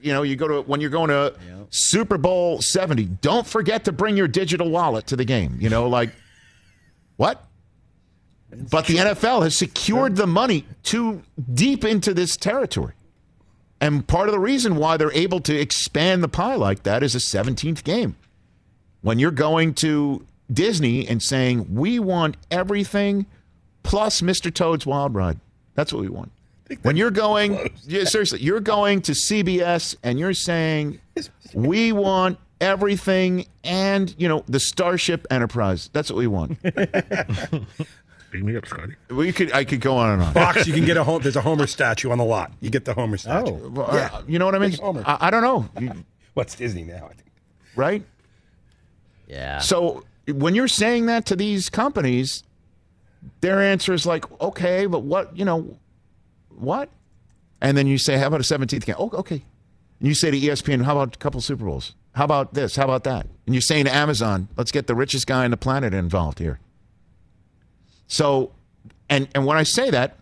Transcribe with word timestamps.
you 0.00 0.12
know, 0.12 0.22
you 0.22 0.36
go 0.36 0.48
to 0.48 0.62
when 0.62 0.80
you're 0.80 0.90
going 0.90 1.10
to 1.10 1.34
Super 1.68 2.16
Bowl 2.18 2.60
70, 2.60 3.04
don't 3.04 3.46
forget 3.46 3.84
to 3.84 3.92
bring 3.92 4.16
your 4.16 4.28
digital 4.28 4.70
wallet 4.70 5.06
to 5.08 5.16
the 5.16 5.24
game. 5.24 5.58
You 5.60 5.68
know, 5.68 5.88
like 5.88 6.10
what? 7.16 7.46
But 8.70 8.86
the 8.86 8.96
NFL 8.96 9.42
has 9.42 9.56
secured 9.56 10.16
the 10.16 10.26
money 10.26 10.66
too 10.82 11.22
deep 11.52 11.84
into 11.84 12.12
this 12.12 12.36
territory. 12.36 12.92
And 13.82 14.06
part 14.06 14.28
of 14.28 14.32
the 14.32 14.38
reason 14.38 14.76
why 14.76 14.96
they're 14.96 15.12
able 15.12 15.40
to 15.40 15.58
expand 15.58 16.22
the 16.22 16.28
pie 16.28 16.54
like 16.54 16.84
that 16.84 17.02
is 17.02 17.16
a 17.16 17.18
17th 17.18 17.82
game. 17.82 18.14
When 19.00 19.18
you're 19.18 19.32
going 19.32 19.74
to 19.74 20.24
Disney 20.52 21.08
and 21.08 21.20
saying, 21.20 21.74
we 21.74 21.98
want 21.98 22.36
everything 22.48 23.26
plus 23.82 24.20
Mr. 24.20 24.54
Toad's 24.54 24.86
Wild 24.86 25.16
Ride. 25.16 25.40
That's 25.74 25.92
what 25.92 26.00
we 26.00 26.08
want. 26.08 26.30
When 26.82 26.96
you're 26.96 27.10
going, 27.10 27.74
yeah, 27.82 28.04
seriously, 28.04 28.38
you're 28.38 28.60
going 28.60 29.02
to 29.02 29.12
CBS 29.12 29.96
and 30.04 30.16
you're 30.16 30.32
saying, 30.32 31.00
we 31.52 31.90
want 31.90 32.38
everything 32.60 33.46
and, 33.64 34.14
you 34.16 34.28
know, 34.28 34.44
the 34.46 34.60
Starship 34.60 35.26
Enterprise. 35.28 35.90
That's 35.92 36.08
what 36.08 36.18
we 36.18 36.28
want. 36.28 36.56
Bring 38.32 38.46
me 38.46 38.56
up, 38.56 38.66
Scotty. 38.66 38.94
We 39.10 39.30
could, 39.32 39.52
I 39.52 39.62
could 39.64 39.80
go 39.80 39.96
on 39.96 40.10
and 40.10 40.22
on. 40.22 40.32
Fox, 40.34 40.66
you 40.66 40.72
can 40.72 40.84
get 40.86 40.96
a 40.96 41.04
home. 41.04 41.22
There's 41.22 41.36
a 41.36 41.40
Homer 41.42 41.66
statue 41.66 42.10
on 42.10 42.18
the 42.18 42.24
lot. 42.24 42.50
You 42.60 42.70
get 42.70 42.84
the 42.86 42.94
Homer 42.94 43.18
statue. 43.18 43.52
Oh, 43.62 43.68
well, 43.68 43.90
uh, 43.90 44.22
you 44.26 44.38
know 44.38 44.46
what 44.46 44.54
I 44.54 44.58
mean? 44.58 44.72
Homer. 44.72 45.02
I, 45.06 45.28
I 45.28 45.30
don't 45.30 45.42
know. 45.42 45.68
You- 45.80 46.04
What's 46.34 46.54
Disney 46.56 46.82
now? 46.82 47.04
I 47.10 47.14
think. 47.14 47.30
right? 47.76 48.02
Yeah. 49.28 49.58
So 49.58 50.02
when 50.26 50.54
you're 50.54 50.66
saying 50.66 51.06
that 51.06 51.26
to 51.26 51.36
these 51.36 51.68
companies, 51.68 52.42
their 53.42 53.60
answer 53.60 53.92
is 53.92 54.06
like, 54.06 54.24
okay, 54.40 54.86
but 54.86 55.00
what, 55.00 55.36
you 55.36 55.44
know, 55.44 55.76
what? 56.48 56.88
And 57.60 57.76
then 57.76 57.86
you 57.86 57.98
say, 57.98 58.16
how 58.16 58.28
about 58.28 58.40
a 58.40 58.44
17th 58.44 58.86
game? 58.86 58.96
Oh, 58.98 59.10
okay. 59.12 59.44
And 60.00 60.08
you 60.08 60.14
say 60.14 60.30
to 60.30 60.38
ESPN, 60.40 60.84
how 60.84 60.92
about 60.98 61.16
a 61.16 61.18
couple 61.18 61.40
Super 61.42 61.66
Bowls? 61.66 61.94
How 62.14 62.24
about 62.24 62.54
this? 62.54 62.76
How 62.76 62.84
about 62.84 63.04
that? 63.04 63.26
And 63.46 63.54
you're 63.54 63.60
saying 63.62 63.84
to 63.84 63.94
Amazon, 63.94 64.48
let's 64.56 64.72
get 64.72 64.86
the 64.86 64.94
richest 64.94 65.26
guy 65.26 65.44
on 65.44 65.50
the 65.50 65.56
planet 65.58 65.92
involved 65.94 66.38
here. 66.38 66.60
So, 68.06 68.52
and 69.08 69.28
and 69.34 69.46
when 69.46 69.56
I 69.56 69.62
say 69.62 69.90
that, 69.90 70.18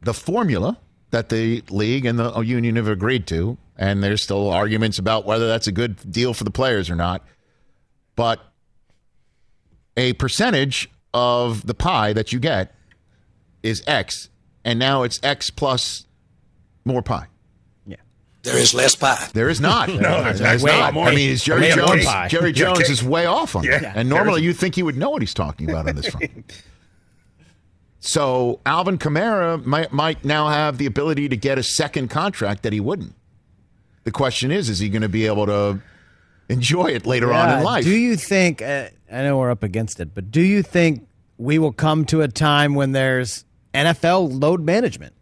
the 0.00 0.14
formula 0.14 0.78
that 1.10 1.28
the 1.28 1.62
league 1.70 2.06
and 2.06 2.18
the 2.18 2.40
union 2.40 2.76
have 2.76 2.88
agreed 2.88 3.26
to, 3.26 3.58
and 3.76 4.02
there's 4.02 4.22
still 4.22 4.50
arguments 4.50 4.98
about 4.98 5.26
whether 5.26 5.46
that's 5.46 5.66
a 5.66 5.72
good 5.72 6.10
deal 6.10 6.34
for 6.34 6.44
the 6.44 6.50
players 6.50 6.88
or 6.90 6.96
not, 6.96 7.22
but 8.16 8.40
a 9.96 10.14
percentage 10.14 10.90
of 11.12 11.66
the 11.66 11.74
pie 11.74 12.12
that 12.14 12.32
you 12.32 12.40
get 12.40 12.74
is 13.62 13.82
X, 13.86 14.30
and 14.64 14.78
now 14.78 15.02
it's 15.02 15.20
X 15.22 15.50
plus 15.50 16.06
more 16.84 17.02
pie. 17.02 17.26
There 18.42 18.58
is 18.58 18.74
less 18.74 18.96
pie. 18.96 19.28
There 19.34 19.48
is 19.48 19.60
not. 19.60 19.88
No, 19.94 20.22
there's 20.24 20.40
There's 20.40 20.62
way 20.62 20.72
not. 20.78 20.94
more. 20.94 21.06
I 21.06 21.14
mean, 21.14 21.30
it's 21.32 21.44
Jerry 21.44 21.60
Way 21.60 21.76
more 21.76 21.86
Jones. 21.88 22.04
pie. 22.06 22.28
Jerry 22.28 22.52
Jones 22.52 22.78
cake. 22.80 22.90
is 22.90 23.02
way 23.04 23.24
off 23.26 23.54
on 23.54 23.62
Yeah. 23.64 23.78
that. 23.78 23.96
And 23.96 24.08
normally 24.08 24.42
you'd 24.42 24.56
think 24.56 24.74
he 24.74 24.82
would 24.82 24.96
know 24.96 25.10
what 25.10 25.22
he's 25.22 25.34
talking 25.34 25.70
about 25.70 25.88
on 25.88 25.94
this 25.96 26.06
front. 26.08 26.62
So 28.04 28.60
Alvin 28.66 28.98
Kamara 28.98 29.64
might 29.64 29.92
might 29.92 30.24
now 30.24 30.48
have 30.48 30.78
the 30.78 30.86
ability 30.86 31.28
to 31.28 31.36
get 31.36 31.56
a 31.58 31.62
second 31.62 32.08
contract 32.08 32.64
that 32.64 32.72
he 32.72 32.80
wouldn't. 32.80 33.14
The 34.02 34.10
question 34.10 34.50
is, 34.50 34.68
is 34.68 34.80
he 34.80 34.88
going 34.88 35.02
to 35.02 35.08
be 35.08 35.26
able 35.26 35.46
to 35.46 35.80
enjoy 36.48 36.86
it 36.86 37.06
later 37.06 37.32
on 37.32 37.58
in 37.58 37.62
life? 37.64 37.84
Do 37.84 37.94
you 37.96 38.16
think? 38.16 38.60
Uh, 38.60 38.88
I 39.10 39.22
know 39.22 39.38
we're 39.38 39.52
up 39.52 39.62
against 39.62 40.00
it, 40.00 40.14
but 40.14 40.32
do 40.32 40.40
you 40.40 40.62
think 40.64 41.06
we 41.38 41.60
will 41.60 41.72
come 41.72 42.04
to 42.06 42.22
a 42.22 42.28
time 42.28 42.74
when 42.74 42.90
there's 42.90 43.44
NFL 43.72 44.40
load 44.42 44.62
management? 44.64 45.14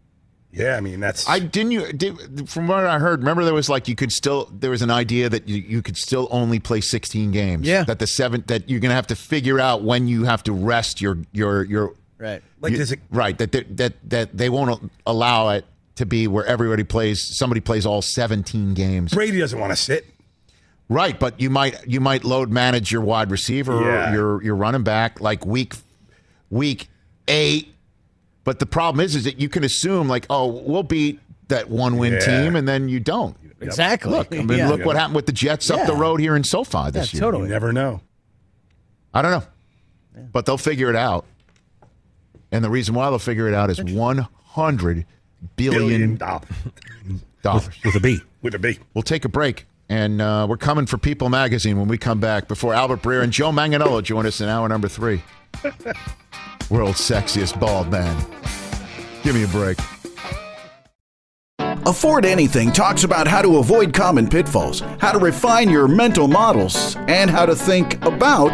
Yeah, 0.53 0.75
I 0.75 0.81
mean 0.81 0.99
that's. 0.99 1.27
I 1.29 1.39
didn't 1.39 1.71
you 1.71 1.93
did, 1.93 2.49
from 2.49 2.67
what 2.67 2.85
I 2.85 2.99
heard. 2.99 3.19
Remember, 3.21 3.45
there 3.45 3.53
was 3.53 3.69
like 3.69 3.87
you 3.87 3.95
could 3.95 4.11
still 4.11 4.49
there 4.51 4.69
was 4.71 4.81
an 4.81 4.91
idea 4.91 5.29
that 5.29 5.47
you, 5.47 5.57
you 5.57 5.81
could 5.81 5.95
still 5.97 6.27
only 6.29 6.59
play 6.59 6.81
16 6.81 7.31
games. 7.31 7.65
Yeah. 7.67 7.83
that 7.85 7.99
the 7.99 8.07
seven 8.07 8.43
that 8.47 8.69
you're 8.69 8.79
gonna 8.81 8.93
have 8.93 9.07
to 9.07 9.15
figure 9.15 9.59
out 9.59 9.83
when 9.83 10.07
you 10.07 10.25
have 10.25 10.43
to 10.43 10.51
rest 10.53 10.99
your 11.01 11.19
your 11.31 11.63
your 11.63 11.93
Right. 12.17 12.43
Like 12.59 12.73
you- 12.73 12.77
does 12.77 12.91
it- 12.91 12.99
right 13.09 13.37
that 13.37 13.51
they- 13.51 13.63
that 13.63 13.93
that 14.09 14.37
they 14.37 14.49
won't 14.49 14.91
allow 15.07 15.49
it 15.49 15.65
to 15.95 16.05
be 16.05 16.27
where 16.27 16.45
everybody 16.45 16.83
plays. 16.83 17.23
Somebody 17.23 17.61
plays 17.61 17.85
all 17.85 18.01
17 18.01 18.73
games. 18.73 19.13
Brady 19.13 19.39
doesn't 19.39 19.59
want 19.59 19.71
to 19.71 19.75
sit. 19.75 20.05
Right, 20.89 21.17
but 21.17 21.39
you 21.39 21.49
might 21.49 21.87
you 21.87 22.01
might 22.01 22.25
load 22.25 22.49
manage 22.51 22.91
your 22.91 23.01
wide 23.01 23.31
receiver 23.31 23.81
Yeah. 23.81 24.09
or 24.11 24.13
your 24.13 24.43
your 24.43 24.55
running 24.55 24.83
back 24.83 25.21
like 25.21 25.45
week 25.45 25.75
week 26.49 26.89
eight. 27.29 27.73
But 28.43 28.59
the 28.59 28.65
problem 28.65 29.03
is 29.03 29.15
is 29.15 29.23
that 29.25 29.39
you 29.39 29.49
can 29.49 29.63
assume 29.63 30.07
like, 30.07 30.25
oh, 30.29 30.47
we'll 30.47 30.83
beat 30.83 31.19
that 31.49 31.69
one 31.69 31.97
win 31.97 32.13
Yeah. 32.13 32.19
team 32.19 32.55
and 32.55 32.67
then 32.67 32.89
you 32.89 32.99
don't. 32.99 33.35
Exactly. 33.59 34.11
Look, 34.11 34.33
I 34.33 34.41
mean, 34.41 34.57
Yeah. 34.57 34.69
look 34.69 34.83
what 34.85 34.95
happened 34.95 35.15
with 35.15 35.27
the 35.27 35.31
Jets 35.31 35.69
up 35.69 35.85
the 35.85 35.93
road 35.93 36.19
here 36.19 36.35
in 36.35 36.43
SoFi 36.43 36.89
this 36.91 37.13
Yeah, 37.13 37.17
year. 37.17 37.21
totally. 37.21 37.43
You 37.43 37.49
never 37.49 37.71
know. 37.71 38.01
I 39.13 39.21
don't 39.21 39.31
know. 39.31 39.43
But 40.31 40.45
they'll 40.45 40.57
figure 40.57 40.89
it 40.89 40.95
out. 40.95 41.25
And 42.51 42.63
the 42.63 42.69
reason 42.69 42.95
why 42.95 43.09
they'll 43.09 43.19
figure 43.19 43.47
it 43.47 43.53
out 43.53 43.69
is 43.69 43.81
100 43.81 45.05
billion 45.55 45.79
Billion 45.79 46.15
dollars 46.17 46.47
dollars. 47.43 47.69
with 47.85 47.95
a 47.95 47.99
B. 47.99 48.19
with 48.41 48.55
a 48.55 48.59
B. 48.59 48.79
We'll 48.93 49.03
take 49.03 49.23
a 49.25 49.29
break. 49.29 49.67
And 49.89 50.21
uh, 50.21 50.45
we're 50.49 50.57
coming 50.57 50.85
for 50.85 50.97
People 50.97 51.29
Magazine 51.29 51.77
when 51.77 51.87
we 51.87 51.97
come 51.97 52.19
back 52.19 52.47
before 52.47 52.73
Albert 52.73 53.01
Breer 53.01 53.21
and 53.23 53.31
Joe 53.33 53.51
Manganiello 53.51 54.01
join 54.03 54.25
us 54.25 54.39
in 54.41 54.47
hour 54.49 54.67
number 54.69 54.87
three. 54.87 55.21
World's 56.71 57.01
sexiest 57.01 57.59
bald 57.59 57.91
man. 57.91 58.25
Give 59.23 59.35
me 59.35 59.43
a 59.43 59.47
break. 59.47 59.77
Afford 61.85 62.25
Anything 62.25 62.71
talks 62.71 63.03
about 63.03 63.27
how 63.27 63.41
to 63.41 63.57
avoid 63.57 63.93
common 63.93 64.29
pitfalls, 64.29 64.79
how 64.99 65.11
to 65.11 65.19
refine 65.19 65.69
your 65.69 65.87
mental 65.87 66.27
models, 66.27 66.95
and 67.07 67.29
how 67.29 67.45
to 67.45 67.55
think 67.55 68.03
about 68.05 68.53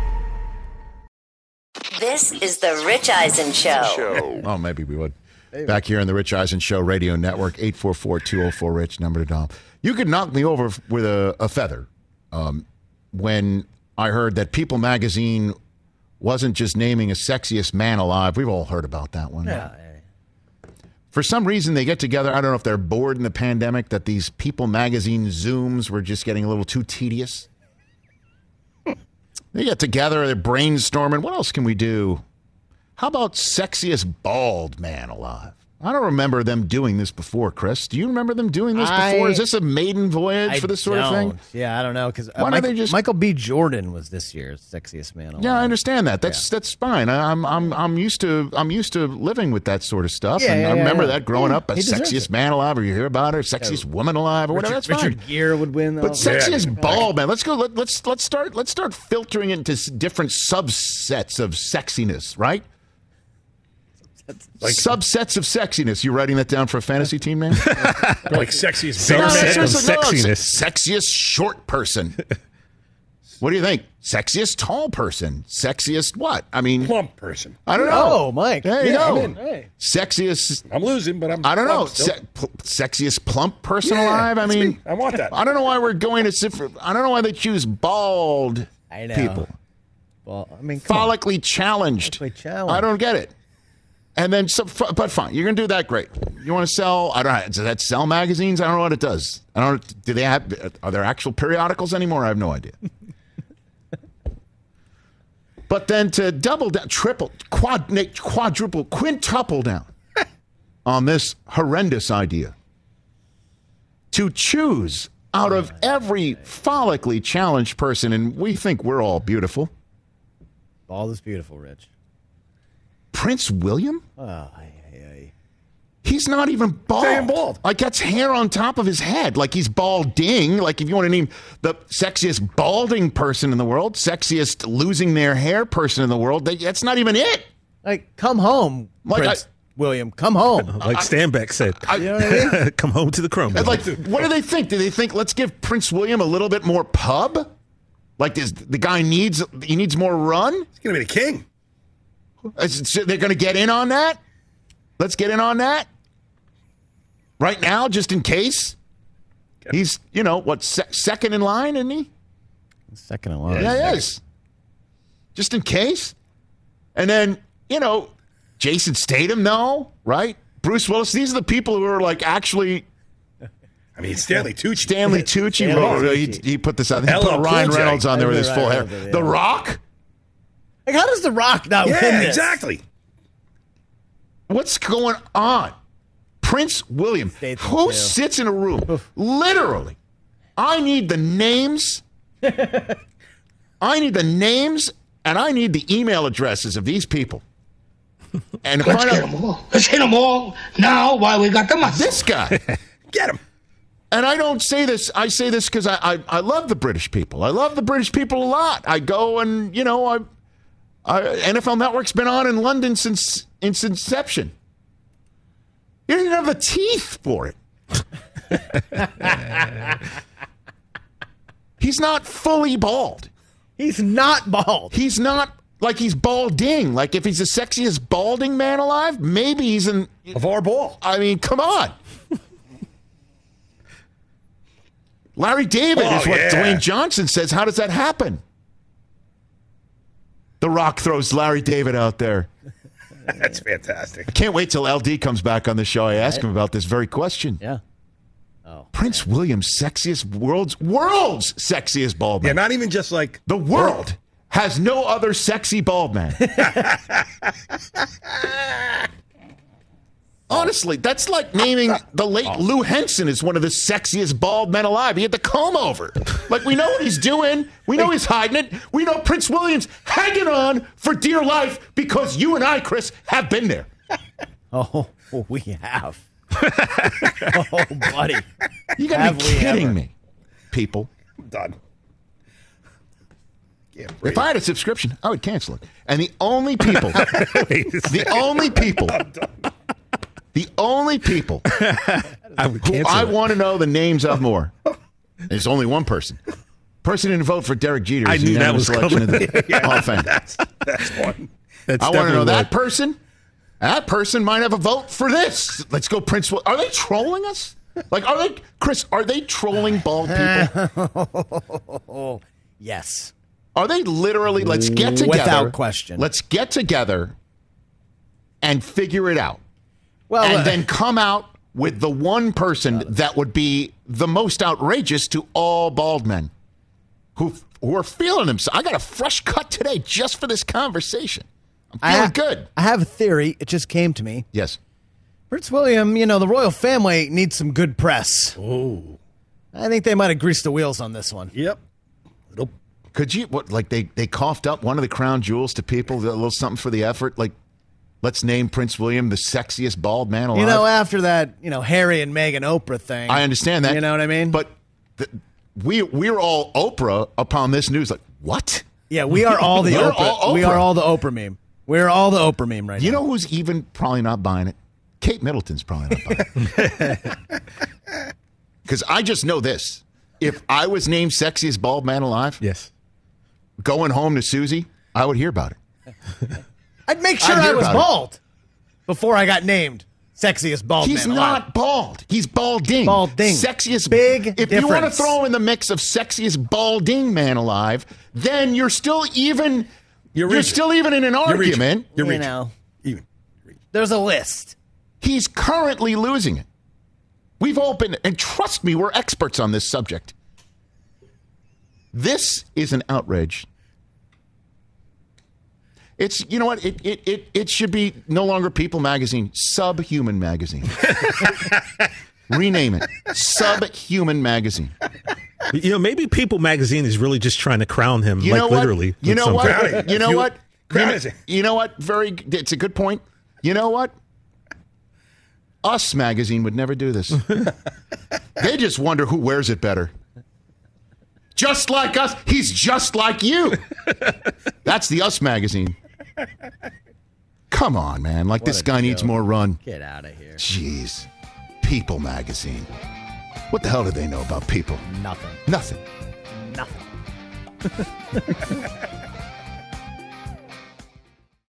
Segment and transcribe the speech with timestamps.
[1.99, 4.41] This is the Rich Eisen Show.
[4.43, 5.13] Oh, maybe we would.
[5.67, 9.51] Back here on the Rich Eisen Show Radio Network, 844-204-RICH, number to dial.
[9.81, 11.87] You could knock me over with a, a feather
[12.31, 12.65] um,
[13.11, 13.65] when
[13.97, 15.53] I heard that People Magazine
[16.19, 18.37] wasn't just naming a sexiest man alive.
[18.37, 19.45] We've all heard about that one.
[19.47, 19.75] Yeah.
[21.09, 22.31] For some reason, they get together.
[22.33, 26.01] I don't know if they're bored in the pandemic that these People Magazine Zooms were
[26.01, 27.49] just getting a little too tedious.
[29.53, 31.21] They get together, they're brainstorming.
[31.21, 32.23] What else can we do?
[32.95, 35.53] How about sexiest bald man alive?
[35.83, 37.87] I don't remember them doing this before, Chris.
[37.87, 39.29] Do you remember them doing this before?
[39.29, 41.39] Is this a maiden voyage I for this sort of thing?
[41.53, 43.33] Yeah, I don't know because uh, Why don't Michael, they just- Michael B.
[43.33, 45.31] Jordan was this year's sexiest man.
[45.33, 45.43] Alive.
[45.43, 46.21] Yeah, I understand that.
[46.21, 47.09] That's that's fine.
[47.09, 50.41] I, I'm I'm I'm used to I'm used to living with that sort of stuff,
[50.41, 51.07] Yeah, and yeah, I remember yeah.
[51.13, 51.71] that growing Yeah, up.
[51.71, 54.75] A sexiest man alive, or you hear about her, sexiest woman alive, or whatever.
[54.75, 55.11] Richard, That's fine.
[55.13, 55.95] Richard Gere would win.
[55.95, 56.03] though.
[56.03, 57.27] But sexiest ball man.
[57.27, 57.55] Let's go.
[57.55, 58.55] Let, let's let's start.
[58.55, 62.37] Let's start filtering into different subsets of sexiness.
[62.37, 62.63] Right.
[64.59, 66.03] Subsets of sexiness.
[66.03, 67.51] You writing that down for a fantasy team, man?
[68.31, 69.53] like sexiest No, bigger no, man.
[69.53, 70.01] seriously, no,
[70.33, 72.15] Sexiest short person.
[73.39, 73.83] what do you think?
[74.01, 75.45] Sexiest tall person.
[75.47, 76.45] Sexiest what?
[76.51, 77.55] I mean, plump person.
[77.67, 78.01] I don't know.
[78.03, 78.63] Oh, Mike.
[78.63, 79.21] There you Yeah, I'm go.
[79.21, 79.35] in.
[79.35, 79.67] Hey.
[79.79, 80.63] Sexiest.
[80.71, 81.45] I'm losing, but I'm.
[81.45, 81.85] I don't know.
[81.85, 82.05] plump still.
[82.07, 84.37] Se- pl- sexiest plump person Yeah, alive.
[84.39, 84.77] I that's mean, me.
[84.87, 85.31] I want that.
[85.33, 86.31] I don't know why we're going to.
[86.31, 89.15] sit for- I don't know why they choose bald I know.
[89.15, 89.47] people.
[90.25, 91.09] Well, I mean, come on.
[91.17, 92.19] Follically challenged.
[92.19, 92.73] Follically challenged.
[92.75, 93.31] I don't get it.
[94.17, 95.87] And then, so, f- but fine, you're gonna do that.
[95.87, 96.09] Great.
[96.43, 97.11] You want to sell?
[97.15, 97.33] I don't.
[97.33, 97.45] know.
[97.47, 98.59] Does that sell magazines?
[98.59, 99.41] I don't know what it does.
[99.55, 100.03] I don't.
[100.03, 100.73] Do they have?
[100.83, 102.25] Are there actual periodicals anymore?
[102.25, 102.73] I have no idea.
[105.69, 107.89] but then to double down, triple, quad,
[108.19, 109.85] quadruple, quintuple down
[110.85, 112.55] on this horrendous idea
[114.11, 119.69] to choose out of every follically challenged person, and we think we're all beautiful.
[120.89, 121.87] All is beautiful, Rich.
[123.11, 124.03] Prince William?
[124.17, 125.33] Oh, ay, ay, ay.
[126.03, 127.03] He's not even bald.
[127.03, 127.59] Damn bald.
[127.63, 129.37] Like that's hair on top of his head.
[129.37, 130.57] Like he's balding.
[130.57, 131.29] Like if you want to name
[131.61, 136.45] the sexiest balding person in the world, sexiest losing their hair person in the world,
[136.45, 137.45] that, that's not even it.
[137.83, 139.47] Like, come home, Like, Prince
[139.77, 140.11] William.
[140.11, 140.67] Come home.
[140.79, 142.71] Like Stanbeck said, you know what I mean?
[142.77, 143.55] come home to the Chrome.
[143.55, 144.69] And like, what do they think?
[144.69, 147.51] Do they think let's give Prince William a little bit more pub?
[148.19, 150.53] Like, does the guy needs he needs more run?
[150.53, 151.45] He's gonna be the king.
[152.59, 154.19] Is- so they're going to get in on that.
[154.99, 155.87] Let's get in on that
[157.39, 158.75] right now, just in case.
[159.71, 162.09] He's, you know, what se- second in line, isn't he?
[162.93, 163.61] Second in line.
[163.63, 164.21] Yeah, he is.
[165.33, 166.13] Just in case.
[166.95, 167.37] And then,
[167.69, 168.09] you know,
[168.57, 170.35] Jason Statham, no, right?
[170.61, 171.11] Bruce Willis.
[171.11, 172.85] These are the people who are like actually.
[173.97, 174.77] I mean, Stanley Tucci.
[174.79, 175.55] Stanley Tucci.
[175.55, 176.43] Stanley wrote- Tucci.
[176.43, 177.07] He, he put this out.
[177.07, 178.83] He LL put Ryan Reynolds on there with his full hair.
[178.83, 179.79] The Rock.
[180.87, 182.27] Like, how does The Rock not win Yeah, this?
[182.29, 182.81] exactly.
[184.47, 185.73] What's going on?
[186.41, 187.29] Prince William.
[187.29, 187.93] Statham, Who too.
[187.93, 188.99] sits in a room?
[189.15, 189.95] Literally.
[190.57, 192.03] I need the names.
[193.81, 194.91] I need the names
[195.23, 197.41] and I need the email addresses of these people.
[198.63, 199.65] And Let's find get out them all.
[199.73, 202.05] Let's hit them all now while we got the muscle.
[202.05, 202.59] this guy.
[203.11, 203.39] Get him.
[204.11, 205.11] And I don't say this.
[205.15, 207.43] I say this because I, I I love the British people.
[207.43, 208.85] I love the British people a lot.
[208.87, 210.19] I go and you know I,
[211.05, 214.51] I NFL Network's been on in London since its inception.
[216.07, 217.55] You didn't have the teeth for it.
[221.79, 223.29] he's not fully bald.
[223.77, 224.93] He's not bald.
[224.93, 226.93] He's not like he's balding.
[226.93, 230.07] Like if he's the sexiest balding man alive, maybe he's in.
[230.35, 230.97] Of our ball.
[231.01, 231.91] I mean, come on.
[235.35, 236.49] Larry David Oh, is what yeah.
[236.51, 237.51] Dwayne Johnson says.
[237.51, 238.41] How does that happen?
[240.61, 242.47] The Rock throws Larry David out there.
[243.25, 244.25] That's fantastic.
[244.27, 246.05] I can't wait till LD comes back on the show.
[246.05, 247.59] I ask him about this very question.
[247.61, 247.79] Yeah.
[248.65, 252.49] Oh, Prince William's sexiest world's world's sexiest bald man.
[252.49, 254.15] Yeah, not even just like the world
[254.49, 256.33] has no other sexy bald man.
[260.51, 260.57] Oh.
[260.59, 264.85] Honestly, that's like naming the late Lou Henson as one of the sexiest bald men
[264.85, 265.15] alive.
[265.15, 266.11] He had the comb over.
[266.49, 267.67] Like, we know what he's doing.
[267.87, 268.73] We know he's hiding it.
[268.91, 273.49] We know Prince William's hanging on for dear life because you and I, Chris, have
[273.49, 273.87] been there.
[274.73, 275.09] Oh,
[275.49, 276.17] we have.
[276.53, 278.35] oh, buddy.
[278.97, 279.93] You gotta Have be kidding ever.
[279.93, 280.15] me,
[280.71, 281.09] people.
[281.37, 281.75] I'm done.
[283.93, 285.83] If I had a subscription, I would cancel it.
[286.07, 289.07] And the only people, the only people,
[290.53, 294.73] the only people I who I want to know the names of more.
[295.37, 296.39] There's only one person.
[297.03, 298.29] Person didn't vote for Derek Jeter.
[298.29, 299.43] I knew that was selection coming.
[299.43, 300.21] of the Yeah, Hall of Fame.
[300.23, 301.49] That's that's one.
[301.87, 303.19] That's I want to know definitely that person.
[303.79, 305.83] That person might have a vote for this.
[305.91, 306.53] Let's go, Prince.
[306.53, 307.75] Are they trolling us?
[308.11, 309.07] Like, are they, Chris?
[309.11, 312.43] Are they trolling bald people?
[312.79, 313.33] yes.
[313.75, 314.63] Are they literally?
[314.63, 315.29] Let's get together.
[315.29, 316.19] Without question.
[316.19, 317.35] Let's get together
[318.61, 319.59] and figure it out.
[320.31, 324.63] Well, and uh, then come out with the one person that would be the most
[324.63, 326.51] outrageous to all bald men
[327.35, 328.79] who who are feeling themselves.
[328.79, 331.43] I got a fresh cut today just for this conversation.
[331.91, 332.67] I'm I feeling ha- good.
[332.77, 333.57] I have a theory.
[333.59, 334.45] It just came to me.
[334.53, 334.79] Yes.
[335.49, 338.55] Prince William, you know, the royal family needs some good press.
[338.57, 339.19] Oh.
[339.73, 341.51] I think they might have greased the wheels on this one.
[341.53, 341.77] Yep.
[343.13, 346.17] Could you what like they they coughed up one of the crown jewels to people
[346.17, 347.51] a little something for the effort like
[348.21, 350.59] let's name Prince William the sexiest bald man alive.
[350.61, 353.29] You know, after that, you know, Harry and Meghan Oprah thing.
[353.29, 353.95] I understand that.
[353.95, 354.51] You know what I mean?
[354.51, 354.69] But
[355.17, 355.27] the,
[355.83, 358.83] we we're all Oprah upon this news like what?
[359.09, 360.15] yeah, we are all the We're Oprah.
[360.19, 361.57] all We are all the Oprah meme.
[361.87, 363.19] We're all the Oprah meme right You now.
[363.19, 364.75] know who's even probably not buying it?
[365.19, 367.37] Kate Middleton's probably not buying it.
[368.83, 370.03] Because I just know this.
[370.41, 372.91] If I was named sexiest bald man alive, yes,
[373.83, 376.17] going home to Susie, I would hear about it.
[377.11, 377.93] I'd make sure I'd I was about it.
[377.97, 378.39] bald
[379.07, 380.05] before I got named
[380.35, 381.73] sexiest bald He's man not alive.
[381.73, 382.25] bald.
[382.29, 383.05] He's balding.
[383.05, 383.53] Balding.
[383.53, 384.09] Sexiest.
[384.09, 388.73] Big If you want to throw in the mix of sexiest balding man alive, then
[388.73, 389.87] you're still even.
[390.33, 390.63] You're, reaching.
[390.63, 391.73] still even in an You're reaching.
[391.81, 392.07] argument.
[392.15, 392.47] You're You reaching.
[392.47, 392.71] know,
[393.03, 393.25] Even.
[393.91, 394.77] there's a list.
[395.19, 396.65] He's currently losing it.
[397.59, 400.33] We've opened, and trust me, we're experts on this subject.
[402.13, 403.65] This is an outrage.
[406.21, 410.37] It's you know what it it it, it should be no longer People Magazine, Subhuman
[410.37, 410.87] Magazine.
[412.51, 414.91] Rename it Subhuman Magazine.
[415.73, 419.15] You know, maybe People Magazine is really just trying to crown him, You like literally.
[419.21, 420.09] You know what?
[420.09, 420.57] You know what?
[420.93, 421.97] You know, you know what?
[421.97, 422.35] Very.
[422.51, 423.23] It's a good point.
[423.63, 424.13] You know what?
[425.83, 427.29] Us magazine would never do this.
[428.61, 430.11] they just wonder who wears it better.
[431.55, 433.73] Just like us, he's just like you.
[434.83, 435.95] That's the Us magazine.
[437.69, 438.47] Come on, man!
[438.47, 439.79] Like this a guy needs more run.
[439.85, 440.53] Get out of here.
[440.53, 441.27] Jeez,
[441.81, 442.85] People magazine.
[443.71, 444.97] What the hell do they know about people?
[445.21, 445.49] Nothing.
[445.67, 445.97] Nothing.
[446.75, 447.07] Nothing.